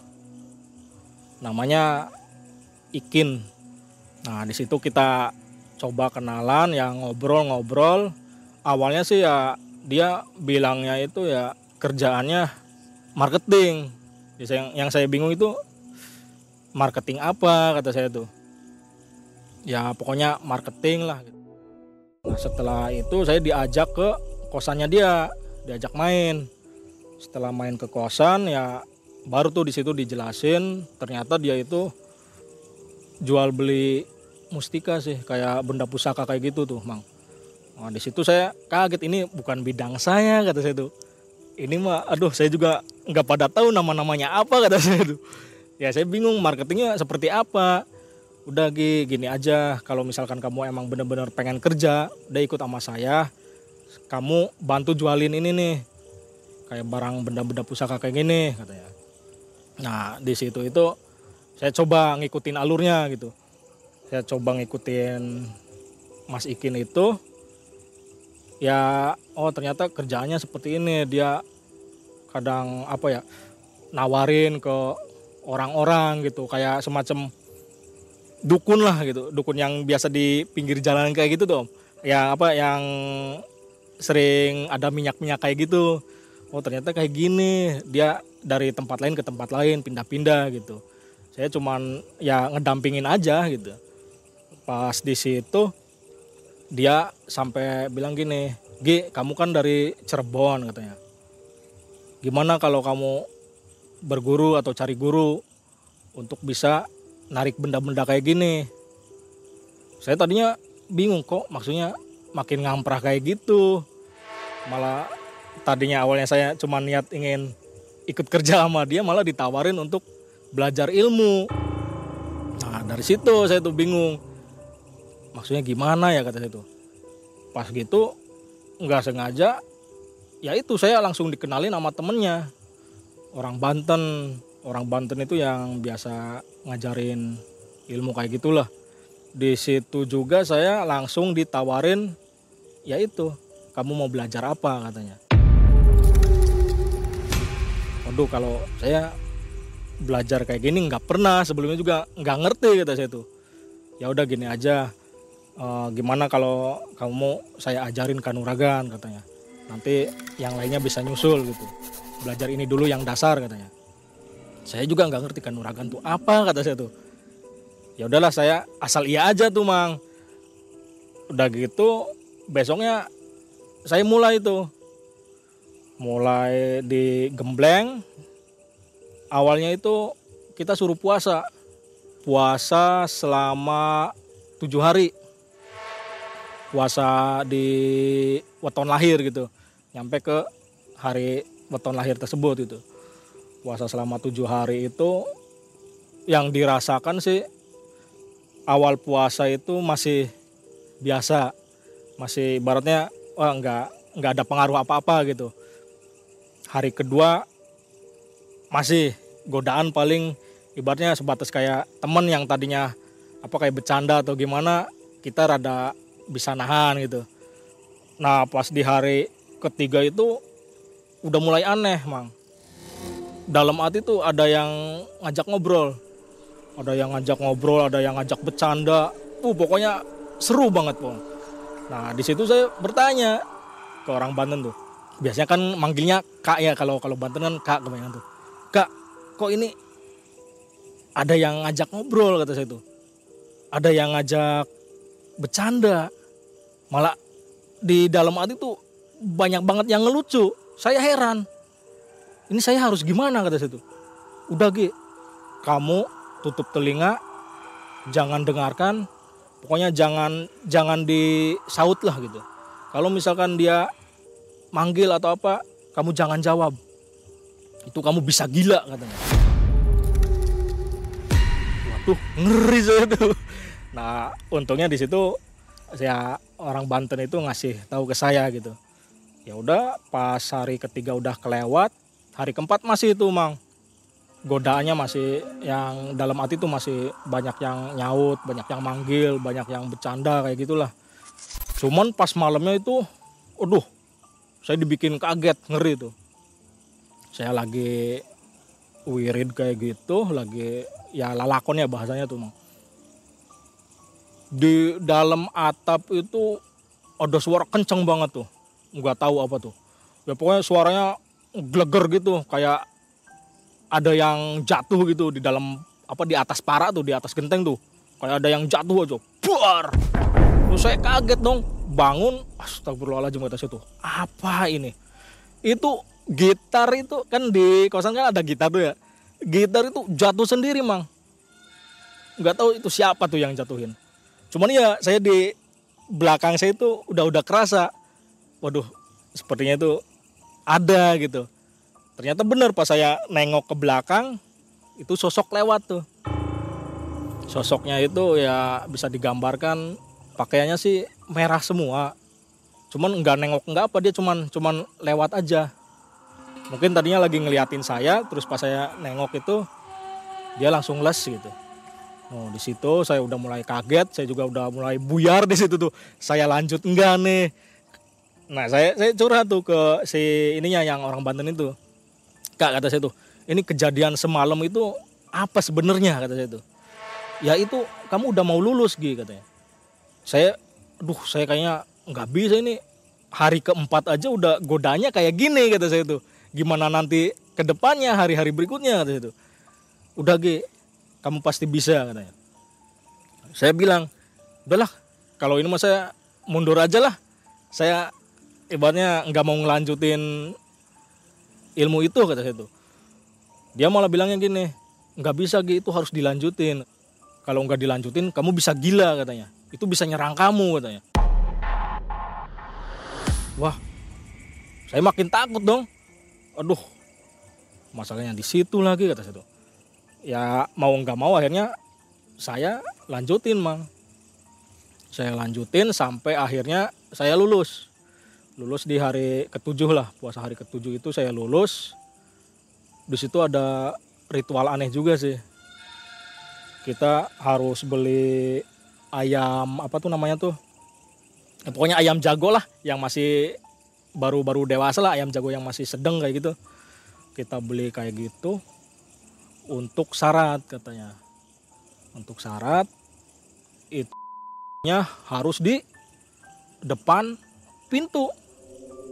namanya 1.41 2.13
Ikin 2.95 3.55
Nah 4.25 4.49
di 4.49 4.57
situ 4.57 4.81
kita 4.81 5.37
coba 5.77 6.09
kenalan, 6.09 6.73
ya 6.73 6.89
ngobrol-ngobrol. 6.91 8.11
Awalnya 8.65 9.05
sih 9.05 9.21
ya 9.21 9.61
dia 9.85 10.25
bilangnya 10.41 10.97
itu 10.97 11.29
ya 11.29 11.53
kerjaannya 11.77 12.49
marketing. 13.13 13.93
Yang, 14.41 14.67
yang 14.73 14.89
saya 14.89 15.05
bingung 15.07 15.31
itu 15.31 15.53
marketing 16.73 17.21
apa 17.21 17.77
kata 17.79 17.93
saya 17.93 18.09
tuh. 18.09 18.25
Ya 19.69 19.93
pokoknya 19.93 20.41
marketing 20.41 21.05
lah. 21.05 21.21
Nah 22.25 22.39
setelah 22.41 22.89
itu 22.89 23.23
saya 23.29 23.39
diajak 23.39 23.93
ke 23.93 24.09
kosannya 24.49 24.89
dia, 24.89 25.29
diajak 25.69 25.93
main. 25.93 26.49
Setelah 27.21 27.53
main 27.53 27.77
ke 27.77 27.85
kosan 27.89 28.49
ya 28.49 28.81
baru 29.25 29.49
tuh 29.49 29.69
di 29.69 29.73
situ 29.73 29.93
dijelasin 29.97 30.85
ternyata 31.01 31.41
dia 31.41 31.57
itu 31.57 31.89
jual 33.25 33.49
beli 33.53 34.05
mustika 34.53 35.01
sih 35.01 35.17
kayak 35.25 35.65
benda 35.65 35.89
pusaka 35.89 36.25
kayak 36.29 36.53
gitu 36.53 36.69
tuh 36.69 36.81
mang. 36.85 37.01
Nah, 37.75 37.91
di 37.91 37.99
situ 37.99 38.23
saya 38.23 38.55
kaget 38.71 39.03
ini 39.05 39.27
bukan 39.27 39.67
bidang 39.67 39.99
saya 39.99 40.45
kata 40.47 40.61
saya 40.63 40.75
tuh. 40.77 40.91
Ini 41.55 41.79
mah 41.79 42.07
aduh 42.11 42.35
saya 42.35 42.51
juga 42.51 42.83
nggak 43.07 43.27
pada 43.27 43.47
tahu 43.47 43.71
nama 43.71 43.95
namanya 43.95 44.35
apa 44.35 44.65
kata 44.67 44.79
saya 44.79 45.03
tuh. 45.15 45.21
Ya 45.79 45.91
saya 45.91 46.07
bingung 46.07 46.39
marketingnya 46.39 46.95
seperti 46.99 47.31
apa 47.31 47.83
udah 48.45 48.69
gini 48.73 49.27
aja. 49.29 49.81
Kalau 49.85 50.05
misalkan 50.05 50.41
kamu 50.41 50.69
emang 50.69 50.89
bener-bener 50.89 51.29
pengen 51.33 51.61
kerja 51.61 52.13
udah 52.29 52.43
ikut 52.45 52.61
sama 52.61 52.81
saya. 52.81 53.29
Kamu 54.09 54.53
bantu 54.61 54.93
jualin 54.93 55.33
ini 55.33 55.51
nih. 55.53 55.77
Kayak 56.69 56.87
barang 56.89 57.25
benda-benda 57.25 57.63
pusaka 57.65 58.01
kayak 58.01 58.25
gini 58.25 58.53
katanya. 58.57 58.89
Nah 59.81 60.17
di 60.21 60.33
situ 60.37 60.65
itu 60.65 60.97
saya 61.57 61.71
coba 61.73 62.17
ngikutin 62.21 62.57
alurnya 62.57 63.09
gitu. 63.13 63.33
Saya 64.09 64.21
coba 64.25 64.57
ngikutin 64.61 65.21
Mas 66.29 66.45
Ikin 66.49 66.77
itu. 66.81 67.17
Ya 68.61 69.13
oh 69.37 69.51
ternyata 69.53 69.89
kerjaannya 69.89 70.37
seperti 70.41 70.77
ini. 70.81 71.05
Dia 71.09 71.41
kadang 72.33 72.85
apa 72.89 73.07
ya 73.09 73.21
nawarin 73.95 74.61
ke 74.61 74.77
orang-orang 75.45 76.25
gitu. 76.27 76.49
Kayak 76.49 76.81
semacam 76.85 77.33
dukun 78.45 78.85
lah 78.85 79.01
gitu. 79.09 79.33
Dukun 79.33 79.57
yang 79.57 79.89
biasa 79.89 80.13
di 80.13 80.45
pinggir 80.45 80.85
jalan 80.85 81.17
kayak 81.17 81.41
gitu 81.41 81.49
tuh 81.49 81.65
ya 82.05 82.37
apa 82.37 82.53
yang 82.53 82.83
sering 83.97 84.69
ada 84.69 84.93
minyak-minyak 84.93 85.41
kayak 85.41 85.67
gitu. 85.67 86.05
Oh 86.53 86.61
ternyata 86.61 86.93
kayak 86.93 87.11
gini. 87.11 87.81
Dia 87.89 88.21
dari 88.45 88.71
tempat 88.71 89.01
lain 89.01 89.17
ke 89.17 89.25
tempat 89.25 89.49
lain 89.49 89.81
pindah-pindah 89.81 90.53
gitu. 90.53 90.85
Saya 91.33 91.49
cuman 91.51 92.05
ya 92.21 92.53
ngedampingin 92.53 93.09
aja 93.09 93.49
gitu. 93.49 93.73
Pas 94.69 94.95
di 95.01 95.17
situ 95.17 95.73
dia 96.69 97.13
sampai 97.29 97.87
bilang 97.93 98.17
gini 98.17 98.53
G 98.85 99.09
kamu 99.09 99.33
kan 99.33 99.51
dari 99.51 99.97
Cirebon 100.05 100.69
katanya. 100.71 100.95
Gimana 102.21 102.61
kalau 102.61 102.85
kamu 102.85 103.25
berguru 104.05 104.61
atau 104.61 104.77
cari 104.77 104.93
guru 104.97 105.41
untuk 106.13 106.37
bisa 106.45 106.85
narik 107.33 107.57
benda-benda 107.57 108.05
kayak 108.05 108.25
gini. 108.25 108.69
Saya 110.01 110.21
tadinya 110.21 110.59
bingung 110.93 111.25
kok 111.25 111.49
maksudnya 111.49 111.97
makin 112.37 112.67
ngamprah 112.67 113.01
kayak 113.01 113.25
gitu. 113.37 113.81
Malah 114.69 115.09
tadinya 115.65 116.05
awalnya 116.05 116.29
saya 116.29 116.47
cuma 116.59 116.81
niat 116.83 117.09
ingin 117.15 117.53
ikut 118.05 118.29
kerja 118.29 118.65
sama 118.65 118.85
dia 118.85 119.01
malah 119.01 119.25
ditawarin 119.25 119.77
untuk 119.81 120.05
belajar 120.53 120.93
ilmu. 120.93 121.49
Nah 122.69 122.83
dari 122.85 123.05
situ 123.05 123.49
saya 123.49 123.65
tuh 123.65 123.73
bingung. 123.73 124.21
Maksudnya 125.35 125.65
gimana 125.65 126.15
ya 126.15 126.23
kata 126.23 126.39
saya 126.39 126.51
itu 126.53 126.63
pas 127.55 127.71
gitu 127.71 128.19
nggak 128.83 129.07
sengaja 129.07 129.63
ya 130.43 130.53
itu 130.59 130.75
saya 130.75 130.99
langsung 130.99 131.31
dikenalin 131.33 131.73
sama 131.73 131.91
temennya. 131.95 132.53
Orang 133.35 133.59
Banten 133.59 134.37
orang 134.65 134.89
Banten 134.89 135.21
itu 135.21 135.37
yang 135.37 135.79
biasa 135.85 136.41
ngajarin 136.65 137.37
ilmu 137.89 138.17
kayak 138.17 138.41
gitulah. 138.41 138.69
Di 139.35 139.55
situ 139.61 140.09
juga 140.09 140.43
saya 140.43 140.83
langsung 140.89 141.37
ditawarin 141.37 142.17
ya 142.89 142.97
itu 142.97 143.35
kamu 143.77 143.93
mau 143.93 144.09
belajar 144.09 144.41
apa? 144.49 144.89
katanya. 144.89 145.17
Waduh 148.09 148.29
kalau 148.31 148.55
saya 148.81 149.13
belajar 150.01 150.49
kayak 150.49 150.63
gini 150.65 150.89
nggak 150.89 151.05
pernah 151.07 151.45
sebelumnya 151.45 151.79
juga 151.79 151.97
nggak 152.17 152.39
ngerti 152.41 152.71
kata 152.83 152.93
saya 152.97 153.09
tuh. 153.11 153.27
Ya 154.01 154.09
udah 154.09 154.25
gini 154.25 154.49
aja. 154.49 154.89
E, 155.55 155.67
gimana 155.93 156.31
kalau 156.31 156.81
kamu 156.97 157.61
saya 157.61 157.85
ajarin 157.91 158.23
kanuragan? 158.23 158.89
katanya. 158.89 159.21
Nanti 159.69 160.09
yang 160.39 160.57
lainnya 160.57 160.79
bisa 160.79 161.03
nyusul 161.03 161.43
gitu. 161.43 161.65
Belajar 162.23 162.49
ini 162.49 162.65
dulu 162.65 162.87
yang 162.87 163.03
dasar 163.03 163.43
katanya 163.43 163.74
saya 164.65 164.89
juga 164.89 165.05
nggak 165.05 165.23
ngerti 165.29 165.41
kanuragan 165.45 165.93
tuh 165.93 166.01
apa 166.01 166.49
kata 166.51 166.65
saya 166.65 166.77
tuh. 166.77 166.91
Ya 168.01 168.09
udahlah 168.09 168.33
saya 168.33 168.65
asal 168.81 169.05
iya 169.05 169.29
aja 169.29 169.53
tuh 169.53 169.63
mang. 169.63 170.01
Udah 171.29 171.47
gitu 171.53 172.09
besoknya 172.49 173.07
saya 173.85 174.03
mulai 174.03 174.41
tuh. 174.41 174.67
Mulai 176.01 176.83
di 176.83 177.31
Gembleng. 177.37 178.03
Awalnya 179.29 179.77
itu 179.77 180.17
kita 180.57 180.75
suruh 180.75 180.97
puasa. 180.97 181.45
Puasa 182.25 183.05
selama 183.05 184.11
tujuh 184.59 184.81
hari. 184.81 185.13
Puasa 186.73 187.45
di 187.47 187.69
weton 188.59 188.89
lahir 188.89 189.21
gitu. 189.23 189.47
Nyampe 189.93 190.19
ke 190.25 190.43
hari 190.99 191.47
weton 191.71 191.95
lahir 191.95 192.19
tersebut 192.19 192.67
itu 192.67 192.94
puasa 193.65 193.89
selama 193.89 194.21
tujuh 194.21 194.45
hari 194.45 194.93
itu 194.93 195.25
yang 196.29 196.53
dirasakan 196.53 197.17
sih 197.17 197.41
awal 198.69 199.01
puasa 199.01 199.49
itu 199.49 199.81
masih 199.81 200.29
biasa 201.01 201.57
masih 202.21 202.61
ibaratnya 202.61 203.09
wah 203.33 203.57
nggak 203.57 203.85
nggak 204.21 204.31
ada 204.37 204.45
pengaruh 204.45 204.77
apa-apa 204.85 205.25
gitu. 205.33 205.49
Hari 206.69 206.93
kedua 206.93 207.49
masih 208.69 209.17
godaan 209.49 209.97
paling 209.97 210.37
ibaratnya 210.77 211.17
sebatas 211.17 211.49
kayak 211.49 211.89
temen 212.05 212.29
yang 212.29 212.45
tadinya 212.45 212.93
apa 213.41 213.57
kayak 213.57 213.81
bercanda 213.81 214.21
atau 214.21 214.37
gimana 214.37 214.85
kita 215.25 215.57
rada 215.57 215.97
bisa 216.29 216.53
nahan 216.53 217.01
gitu. 217.01 217.25
Nah 218.21 218.45
pas 218.45 218.69
di 218.69 218.85
hari 218.85 219.33
ketiga 219.57 220.05
itu 220.05 220.37
udah 221.25 221.41
mulai 221.41 221.65
aneh 221.65 222.05
mang 222.05 222.29
dalam 223.45 223.77
hati 223.81 224.01
tuh 224.01 224.25
ada 224.25 224.49
yang 224.49 224.69
ngajak 225.21 225.47
ngobrol. 225.49 225.97
Ada 226.75 226.93
yang 226.97 227.15
ngajak 227.15 227.39
ngobrol 227.39 227.87
ada 227.87 227.99
yang 228.01 228.17
ngajak 228.19 228.41
bercanda. 228.43 229.13
Uh 229.45 229.53
pokoknya 229.53 230.01
seru 230.41 230.73
banget 230.73 230.97
pong. 230.99 231.21
Nah 231.93 232.17
di 232.17 232.23
situ 232.25 232.49
saya 232.49 232.73
bertanya 232.81 233.45
ke 234.05 234.11
orang 234.11 234.33
Banten 234.33 234.65
tuh. 234.65 234.75
Biasanya 235.21 235.47
kan 235.47 235.61
manggilnya 235.79 236.19
kak 236.43 236.59
ya 236.59 236.73
kalau 236.75 236.99
kalau 236.99 237.15
Banten 237.15 237.45
kan 237.45 237.57
kak 237.63 237.81
kebanyakan 237.85 238.19
tuh. 238.19 238.25
Kak 238.73 238.89
kok 239.39 239.51
ini 239.53 239.71
ada 241.15 241.35
yang 241.39 241.63
ngajak 241.63 241.89
ngobrol 241.93 242.41
kata 242.43 242.53
saya 242.57 242.67
tuh. 242.67 242.83
Ada 243.71 243.91
yang 243.93 244.17
ngajak 244.17 244.67
bercanda. 245.39 246.09
Malah 246.91 247.15
di 247.85 248.09
dalam 248.09 248.35
hati 248.41 248.57
tuh 248.59 248.75
banyak 249.23 249.63
banget 249.63 249.87
yang 249.93 250.03
ngelucu. 250.03 250.51
Saya 250.75 250.99
heran 250.99 251.47
ini 252.55 252.63
saya 252.63 252.87
harus 252.87 253.03
gimana 253.03 253.43
kata 253.43 253.67
tuh. 253.67 253.83
Udah 254.47 254.71
Gi. 254.71 254.87
Kamu 255.67 256.07
tutup 256.47 256.71
telinga 256.71 257.19
jangan 258.15 258.47
dengarkan. 258.47 259.11
Pokoknya 259.59 259.91
jangan 259.91 260.47
jangan 260.63 261.03
disaut 261.03 261.99
lah 262.07 262.15
gitu. 262.23 262.39
Kalau 262.95 263.11
misalkan 263.11 263.59
dia 263.59 263.91
manggil 264.71 265.11
atau 265.11 265.35
apa 265.35 265.67
kamu 265.99 266.15
jangan 266.15 266.39
jawab. 266.39 266.79
Itu 267.83 267.99
kamu 267.99 268.23
bisa 268.23 268.47
gila 268.47 268.87
katanya. 268.87 269.19
Waduh 271.91 272.19
ngeri 272.39 272.81
saya 272.87 273.05
tuh. 273.11 273.35
Nah 273.99 274.31
untungnya 274.47 274.87
di 274.87 274.95
situ 274.95 275.35
saya 275.91 276.39
orang 276.63 276.87
Banten 276.87 277.19
itu 277.19 277.35
ngasih 277.35 277.91
tahu 277.91 278.07
ke 278.07 278.15
saya 278.15 278.47
gitu. 278.55 278.71
Ya 279.43 279.59
udah 279.59 279.99
pas 280.15 280.45
hari 280.55 280.79
ketiga 280.79 281.19
udah 281.19 281.35
kelewat 281.35 282.04
hari 282.35 282.51
keempat 282.51 282.83
masih 282.83 283.15
itu 283.15 283.27
mang. 283.31 283.59
Godaannya 284.45 284.93
masih 284.93 285.41
yang 285.65 286.13
dalam 286.21 286.37
hati 286.37 286.61
tuh 286.61 286.69
masih 286.69 287.09
banyak 287.25 287.57
yang 287.65 287.97
nyaut 287.97 288.37
banyak 288.45 288.67
yang 288.69 288.83
manggil 288.85 289.33
banyak 289.41 289.65
yang 289.73 289.89
bercanda 289.89 290.45
kayak 290.45 290.61
gitulah. 290.61 290.91
Cuman 291.81 292.13
pas 292.13 292.29
malamnya 292.37 292.77
itu 292.77 293.01
aduh 293.57 293.81
saya 294.61 294.77
dibikin 294.77 295.17
kaget 295.17 295.57
ngeri 295.73 295.97
tuh. 295.97 296.13
Saya 297.33 297.57
lagi 297.57 298.21
wirid 299.09 299.57
kayak 299.57 299.81
gitu 299.81 300.29
lagi 300.29 300.85
ya 301.17 301.33
lalakon 301.33 301.81
ya 301.81 301.89
bahasanya 301.89 302.29
tuh 302.29 302.45
mang. 302.45 302.53
Di 304.53 305.01
dalam 305.01 305.49
atap 305.57 306.05
itu 306.13 306.61
ada 307.17 307.41
suara 307.41 307.65
kenceng 307.65 308.05
banget 308.05 308.45
tuh. 308.45 308.47
Nggak 308.93 309.25
tahu 309.25 309.41
apa 309.41 309.57
tuh. 309.57 309.75
Ya 310.29 310.37
pokoknya 310.37 310.61
suaranya 310.61 311.07
geleger 311.55 312.19
gitu 312.19 312.43
kayak 312.51 312.83
ada 313.87 314.11
yang 314.11 314.67
jatuh 314.67 315.07
gitu 315.07 315.31
di 315.31 315.39
dalam 315.39 315.79
apa 316.05 316.23
di 316.27 316.35
atas 316.35 316.59
para 316.59 316.91
tuh 316.91 317.07
di 317.07 317.15
atas 317.15 317.31
genteng 317.31 317.63
tuh. 317.63 317.79
Kayak 318.19 318.43
ada 318.43 318.49
yang 318.51 318.63
jatuh 318.67 319.07
aja 319.07 319.17
buar! 319.43 319.85
Terus 320.71 320.81
saya 320.83 320.99
kaget 320.99 321.39
dong 321.39 321.63
bangun 321.95 322.43
astagfirullahaladzim 322.59 323.39
kata 323.47 323.55
saya 323.55 323.71
tuh 323.71 323.83
apa 324.03 324.67
ini? 324.67 324.91
Itu 325.63 326.03
gitar 326.27 326.91
itu 326.99 327.23
kan 327.31 327.55
di 327.55 327.87
kosan 327.87 328.19
kan 328.19 328.35
ada 328.35 328.43
gitar 328.43 328.75
tuh 328.75 328.91
ya. 328.91 328.93
Gitar 329.39 329.95
itu 329.95 330.03
jatuh 330.11 330.47
sendiri 330.49 330.83
mang. 330.83 331.07
Nggak 332.35 332.55
tahu 332.59 332.75
itu 332.75 332.89
siapa 332.91 333.31
tuh 333.31 333.39
yang 333.39 333.55
jatuhin. 333.55 333.95
Cuman 334.51 334.75
ya 334.75 334.99
saya 334.99 335.23
di 335.23 335.55
belakang 336.11 336.59
saya 336.59 336.75
itu 336.75 337.07
udah 337.07 337.25
udah 337.31 337.43
kerasa. 337.47 337.95
Waduh 338.59 338.87
sepertinya 339.35 339.79
itu 339.79 340.03
ada 340.65 341.15
gitu 341.21 341.47
ternyata 342.17 342.43
benar 342.43 342.73
pas 342.73 342.89
saya 342.89 343.21
nengok 343.29 343.69
ke 343.69 343.75
belakang 343.77 344.41
itu 344.97 345.15
sosok 345.15 345.53
lewat 345.53 345.81
tuh 345.85 346.03
sosoknya 347.47 348.01
itu 348.01 348.41
ya 348.41 348.83
bisa 348.89 349.13
digambarkan 349.13 350.01
pakaiannya 350.35 350.81
sih 350.81 351.05
merah 351.29 351.61
semua 351.61 352.17
cuman 352.89 353.21
nggak 353.21 353.37
nengok 353.39 353.65
nggak 353.69 353.85
apa 353.93 353.97
dia 354.01 354.13
cuman 354.15 354.49
cuman 354.49 354.87
lewat 355.03 355.37
aja 355.37 355.69
mungkin 356.73 356.97
tadinya 356.97 357.21
lagi 357.21 357.37
ngeliatin 357.37 357.85
saya 357.85 358.25
terus 358.25 358.49
pas 358.49 358.59
saya 358.59 358.95
nengok 359.03 359.37
itu 359.37 359.57
dia 360.57 360.71
langsung 360.71 361.03
les 361.05 361.19
gitu 361.19 361.51
Oh, 362.33 362.49
di 362.49 362.57
situ 362.57 363.05
saya 363.05 363.21
udah 363.21 363.37
mulai 363.37 363.61
kaget, 363.61 364.09
saya 364.11 364.27
juga 364.27 364.49
udah 364.49 364.73
mulai 364.73 364.97
buyar 364.97 365.45
di 365.45 365.55
situ 365.55 365.77
tuh. 365.77 365.93
Saya 366.17 366.49
lanjut 366.49 366.81
enggak 366.83 367.21
nih. 367.21 367.53
Nah, 368.55 368.71
saya 368.71 368.95
saya 368.95 369.11
curhat 369.19 369.51
tuh 369.51 369.67
ke 369.67 370.07
si 370.07 370.55
ininya 370.55 370.87
yang 370.87 371.03
orang 371.03 371.27
Banten 371.27 371.51
itu. 371.51 371.75
Kak 372.55 372.79
kata 372.79 372.87
saya 372.87 373.03
tuh 373.03 373.15
ini 373.51 373.67
kejadian 373.67 374.15
semalam 374.15 374.57
itu 374.63 374.95
apa 375.35 375.59
sebenarnya? 375.59 376.23
kata 376.23 376.39
saya 376.39 376.47
tuh. 376.47 376.63
Ya 377.43 377.59
itu 377.59 377.83
kamu 378.07 378.31
udah 378.31 378.45
mau 378.47 378.63
lulus 378.63 378.95
gitu 378.95 379.19
katanya. 379.19 379.43
Saya 380.23 380.55
duh 381.03 381.19
saya 381.27 381.51
kayaknya 381.51 381.83
nggak 382.07 382.29
bisa 382.31 382.63
ini. 382.63 382.79
Hari 383.35 383.59
keempat 383.59 384.15
aja 384.15 384.31
udah 384.31 384.63
godanya 384.63 385.11
kayak 385.11 385.35
gini 385.35 385.75
kata 385.75 385.91
saya 385.91 386.07
tuh. 386.07 386.23
Gimana 386.55 386.87
nanti 386.87 387.35
ke 387.59 387.67
depannya 387.67 388.15
hari-hari 388.15 388.55
berikutnya 388.55 389.03
kata 389.03 389.11
saya 389.11 389.23
tuh. 389.29 389.35
Udah 390.15 390.39
ge 390.39 390.63
kamu 391.27 391.43
pasti 391.43 391.67
bisa 391.67 392.07
katanya. 392.07 392.31
Saya 393.51 393.75
bilang 393.75 394.07
udahlah 394.63 394.91
kalau 395.43 395.59
ini 395.59 395.67
mah 395.67 395.83
saya 395.83 396.15
mundur 396.47 396.79
aja 396.79 397.03
lah. 397.03 397.19
Saya 397.75 398.15
ibaratnya 398.75 399.23
nggak 399.31 399.45
mau 399.47 399.55
ngelanjutin 399.55 400.51
ilmu 401.79 401.99
itu 402.03 402.19
kata 402.27 402.43
saya 402.43 402.55
tuh. 402.59 402.71
Dia 403.79 403.87
malah 403.87 404.11
bilangnya 404.11 404.35
gini 404.43 404.67
nggak 405.15 405.35
bisa 405.39 405.63
gitu 405.63 405.79
itu 405.79 405.91
harus 405.95 406.11
dilanjutin. 406.11 406.83
Kalau 407.47 407.61
nggak 407.63 407.79
dilanjutin 407.79 408.35
kamu 408.35 408.51
bisa 408.51 408.75
gila 408.75 409.15
katanya. 409.23 409.47
Itu 409.71 409.87
bisa 409.87 410.03
nyerang 410.03 410.35
kamu 410.35 410.83
katanya. 410.83 411.03
Wah 413.55 413.79
saya 414.91 415.03
makin 415.07 415.31
takut 415.31 415.63
dong. 415.63 415.87
Aduh 416.59 416.79
masalahnya 417.95 418.35
di 418.35 418.43
situ 418.43 418.83
lagi 418.83 419.07
kata 419.07 419.23
saya 419.23 419.39
tuh. 419.39 419.47
Ya 420.27 420.67
mau 420.75 420.91
nggak 420.99 421.15
mau 421.15 421.39
akhirnya 421.39 421.71
saya 422.35 422.83
lanjutin 423.07 423.63
mang. 423.63 423.87
Saya 425.15 425.31
lanjutin 425.31 425.95
sampai 425.95 426.35
akhirnya 426.35 426.91
saya 427.15 427.39
lulus 427.39 427.94
lulus 428.55 428.87
di 428.87 428.97
hari 428.99 429.51
ketujuh 429.51 429.91
lah. 429.91 430.11
Puasa 430.19 430.39
hari 430.39 430.55
ketujuh 430.55 430.99
itu 430.99 431.11
saya 431.11 431.35
lulus. 431.35 431.95
Di 433.05 433.19
situ 433.19 433.43
ada 433.43 433.93
ritual 434.31 434.71
aneh 434.71 434.89
juga 434.89 435.19
sih. 435.19 435.37
Kita 436.85 437.33
harus 437.41 437.83
beli 437.83 438.61
ayam 439.11 439.81
apa 439.81 439.97
tuh 439.99 440.11
namanya 440.13 440.37
tuh? 440.39 440.55
Ya, 441.65 441.73
pokoknya 441.73 441.97
ayam 441.97 442.21
jago 442.21 442.53
lah 442.53 442.65
yang 442.85 443.01
masih 443.01 443.57
baru-baru 444.15 444.69
dewasa 444.69 445.01
lah 445.01 445.17
ayam 445.17 445.33
jago 445.33 445.49
yang 445.51 445.65
masih 445.65 445.89
sedang 445.89 446.21
kayak 446.21 446.45
gitu. 446.45 446.53
Kita 447.35 447.59
beli 447.59 447.91
kayak 447.91 448.15
gitu 448.15 448.61
untuk 449.67 450.15
syarat 450.15 450.63
katanya. 450.69 451.17
Untuk 452.15 452.39
syarat 452.39 452.87
itu 453.91 454.15
harus 455.27 455.59
di 455.59 455.81
depan 456.85 457.35
pintu 457.89 458.29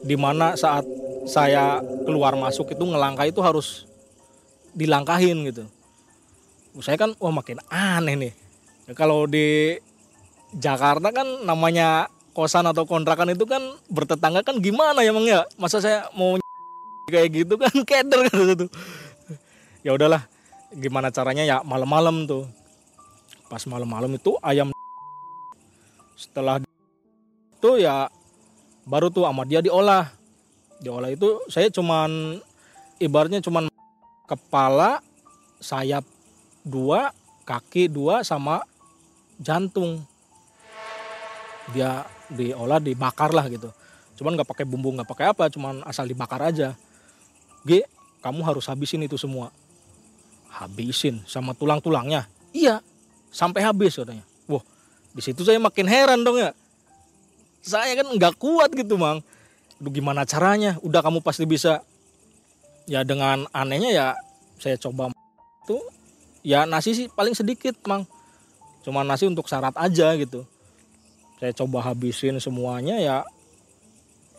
di 0.03 0.19
mana 0.19 0.59
saat 0.59 0.83
saya 1.25 1.79
keluar 2.03 2.35
masuk 2.35 2.75
itu 2.75 2.83
ngelangkah 2.83 3.31
itu 3.31 3.39
harus 3.39 3.87
dilangkahin 4.75 5.47
gitu. 5.49 5.65
Saya 6.83 6.99
kan 6.99 7.15
wah 7.23 7.31
makin 7.31 7.63
aneh 7.71 8.15
nih. 8.19 8.33
Ya, 8.91 8.93
kalau 8.99 9.31
di 9.31 9.79
Jakarta 10.59 11.15
kan 11.15 11.47
namanya 11.47 12.11
kosan 12.35 12.67
atau 12.67 12.89
kontrakan 12.89 13.33
itu 13.33 13.47
kan 13.47 13.63
bertetangga 13.87 14.43
kan 14.43 14.59
gimana 14.59 15.07
ya 15.07 15.15
emang 15.15 15.29
ya? 15.29 15.47
Masa 15.61 15.79
saya 15.79 16.11
mau 16.17 16.41
kayak 17.07 17.45
gitu 17.45 17.55
kan 17.61 17.75
keder 17.89 18.21
kan 18.27 18.37
itu 18.43 18.67
ya 19.87 19.95
udahlah 19.95 20.27
gimana 20.75 21.13
caranya? 21.15 21.47
Ya 21.47 21.61
malam-malam 21.63 22.27
tuh. 22.27 22.49
Pas 23.47 23.63
malam-malam 23.69 24.17
itu 24.17 24.33
ayam 24.41 24.73
setelah 26.17 26.65
itu 27.61 27.71
ya 27.83 28.09
baru 28.87 29.09
tuh 29.11 29.27
sama 29.27 29.47
dia 29.47 29.63
diolah. 29.63 30.11
Diolah 30.83 31.11
itu 31.15 31.39
saya 31.47 31.71
cuman 31.71 32.43
ibaratnya 32.99 33.39
cuman 33.39 33.71
kepala 34.27 35.03
sayap 35.63 36.03
dua 36.67 37.15
kaki 37.47 37.87
dua 37.91 38.27
sama 38.27 38.63
jantung. 39.39 40.03
Dia 41.71 42.03
diolah 42.27 42.83
dibakar 42.83 43.31
lah 43.31 43.47
gitu. 43.47 43.71
Cuman 44.19 44.35
nggak 44.35 44.49
pakai 44.51 44.67
bumbu 44.67 44.91
nggak 44.99 45.09
pakai 45.09 45.27
apa 45.31 45.47
cuman 45.51 45.87
asal 45.87 46.07
dibakar 46.07 46.43
aja. 46.43 46.75
G 47.63 47.87
kamu 48.23 48.43
harus 48.43 48.67
habisin 48.67 49.07
itu 49.07 49.15
semua. 49.15 49.55
Habisin 50.51 51.23
sama 51.31 51.55
tulang-tulangnya. 51.55 52.27
Iya 52.51 52.83
sampai 53.31 53.63
habis 53.63 53.95
katanya. 53.95 54.27
Wah 54.51 54.63
di 55.15 55.23
situ 55.23 55.47
saya 55.47 55.63
makin 55.63 55.87
heran 55.87 56.27
dong 56.27 56.41
ya 56.41 56.51
saya 57.63 57.95
kan 57.95 58.11
nggak 58.11 58.35
kuat 58.37 58.75
gitu 58.75 58.99
mang. 58.99 59.23
Aduh 59.79 59.91
gimana 59.95 60.27
caranya? 60.27 60.77
Udah 60.83 61.01
kamu 61.01 61.23
pasti 61.23 61.47
bisa. 61.47 61.87
Ya 62.91 63.07
dengan 63.07 63.47
anehnya 63.55 63.91
ya 63.95 64.07
saya 64.59 64.75
coba 64.75 65.15
itu 65.63 65.79
ya 66.43 66.67
nasi 66.67 66.99
sih 66.99 67.07
paling 67.07 67.39
sedikit 67.39 67.79
mang. 67.87 68.03
Cuma 68.83 69.07
nasi 69.07 69.31
untuk 69.31 69.47
syarat 69.47 69.79
aja 69.79 70.11
gitu. 70.19 70.43
Saya 71.39 71.55
coba 71.55 71.87
habisin 71.87 72.43
semuanya 72.43 72.99
ya. 72.99 73.23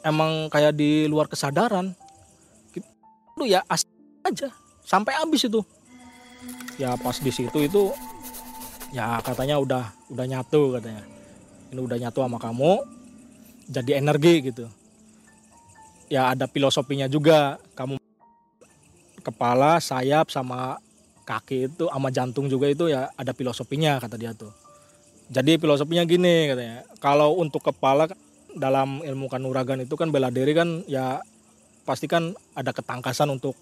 Emang 0.03 0.51
kayak 0.51 0.75
di 0.75 1.07
luar 1.07 1.31
kesadaran. 1.31 1.95
Itu 2.75 3.47
ya 3.47 3.63
as 3.71 3.87
aja. 4.27 4.51
Sampai 4.83 5.15
habis 5.15 5.47
itu. 5.47 5.63
Ya 6.75 6.99
pas 6.99 7.23
di 7.23 7.31
situ 7.31 7.55
itu 7.63 7.95
ya 8.91 9.23
katanya 9.23 9.63
udah 9.63 9.87
udah 10.11 10.25
nyatu 10.27 10.75
katanya. 10.75 11.07
Ini 11.71 11.79
udah 11.79 11.97
nyatu 12.03 12.19
sama 12.19 12.35
kamu 12.35 13.02
jadi 13.67 13.99
energi 13.99 14.53
gitu. 14.53 14.65
Ya 16.11 16.31
ada 16.31 16.45
filosofinya 16.49 17.07
juga. 17.07 17.57
Kamu 17.73 17.97
kepala 19.23 19.79
sayap 19.79 20.29
sama 20.29 20.77
kaki 21.23 21.71
itu 21.71 21.87
sama 21.87 22.11
jantung 22.11 22.51
juga 22.51 22.67
itu 22.67 22.91
ya 22.91 23.07
ada 23.15 23.31
filosofinya 23.31 23.97
kata 23.97 24.19
dia 24.19 24.35
tuh. 24.35 24.51
Jadi 25.31 25.57
filosofinya 25.57 26.03
gini 26.03 26.51
katanya. 26.51 26.83
Kalau 26.99 27.39
untuk 27.39 27.63
kepala 27.63 28.11
dalam 28.53 29.01
ilmu 29.01 29.31
kanuragan 29.31 29.81
itu 29.81 29.95
kan 29.97 30.13
bela 30.13 30.29
diri 30.29 30.53
kan 30.53 30.85
ya 30.85 31.23
pasti 31.87 32.05
kan 32.05 32.37
ada 32.53 32.69
ketangkasan 32.75 33.31
untuk 33.31 33.55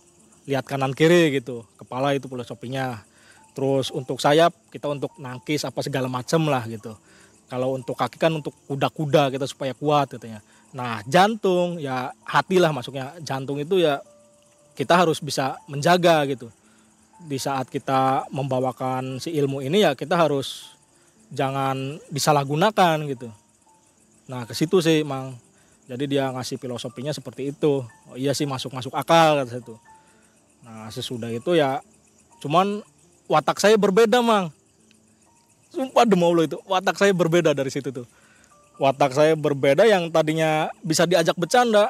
lihat 0.50 0.66
kanan 0.66 0.92
kiri 0.98 1.32
gitu. 1.38 1.64
Kepala 1.78 2.18
itu 2.18 2.26
filosofinya. 2.26 3.06
Terus 3.52 3.92
untuk 3.92 4.18
sayap 4.24 4.56
kita 4.72 4.88
untuk 4.88 5.12
nangkis 5.20 5.68
apa 5.68 5.84
segala 5.84 6.08
macem 6.08 6.40
lah 6.48 6.64
gitu 6.72 6.96
kalau 7.52 7.76
untuk 7.76 8.00
kaki 8.00 8.16
kan 8.16 8.32
untuk 8.32 8.56
kuda-kuda 8.72 9.28
kita 9.36 9.44
supaya 9.44 9.76
kuat 9.76 10.16
katanya 10.16 10.40
nah 10.72 11.04
jantung 11.04 11.76
ya 11.84 12.16
hati 12.24 12.56
lah 12.56 12.72
masuknya 12.72 13.12
jantung 13.20 13.60
itu 13.60 13.84
ya 13.84 14.00
kita 14.72 14.96
harus 14.96 15.20
bisa 15.20 15.60
menjaga 15.68 16.24
gitu. 16.32 16.48
Di 17.22 17.38
saat 17.38 17.68
kita 17.68 18.26
membawakan 18.32 19.20
si 19.20 19.36
ilmu 19.36 19.60
ini 19.60 19.84
ya 19.84 19.94
kita 19.94 20.16
harus 20.16 20.74
jangan 21.30 22.00
disalahgunakan 22.08 23.04
gitu. 23.12 23.30
Nah 24.32 24.48
ke 24.48 24.56
situ 24.56 24.80
sih 24.80 25.04
mang. 25.04 25.36
Jadi 25.92 26.08
dia 26.08 26.32
ngasih 26.32 26.56
filosofinya 26.56 27.12
seperti 27.12 27.52
itu. 27.52 27.84
Oh 27.84 28.16
iya 28.16 28.32
sih 28.32 28.48
masuk 28.48 28.72
masuk 28.72 28.96
akal 28.96 29.44
kata 29.44 29.60
itu 29.60 29.76
nah 30.62 30.88
sesudah 30.94 31.30
itu 31.34 31.58
ya 31.58 31.82
cuman 32.42 32.86
watak 33.26 33.58
saya 33.58 33.78
berbeda 33.78 34.22
mang 34.22 34.54
sumpah 35.72 36.04
demi 36.04 36.28
Allah 36.28 36.46
itu 36.46 36.60
watak 36.68 37.00
saya 37.00 37.16
berbeda 37.16 37.56
dari 37.56 37.72
situ 37.72 37.90
tuh. 37.90 38.08
Watak 38.78 39.16
saya 39.16 39.34
berbeda 39.40 39.88
yang 39.88 40.12
tadinya 40.12 40.68
bisa 40.84 41.08
diajak 41.08 41.38
bercanda 41.40 41.90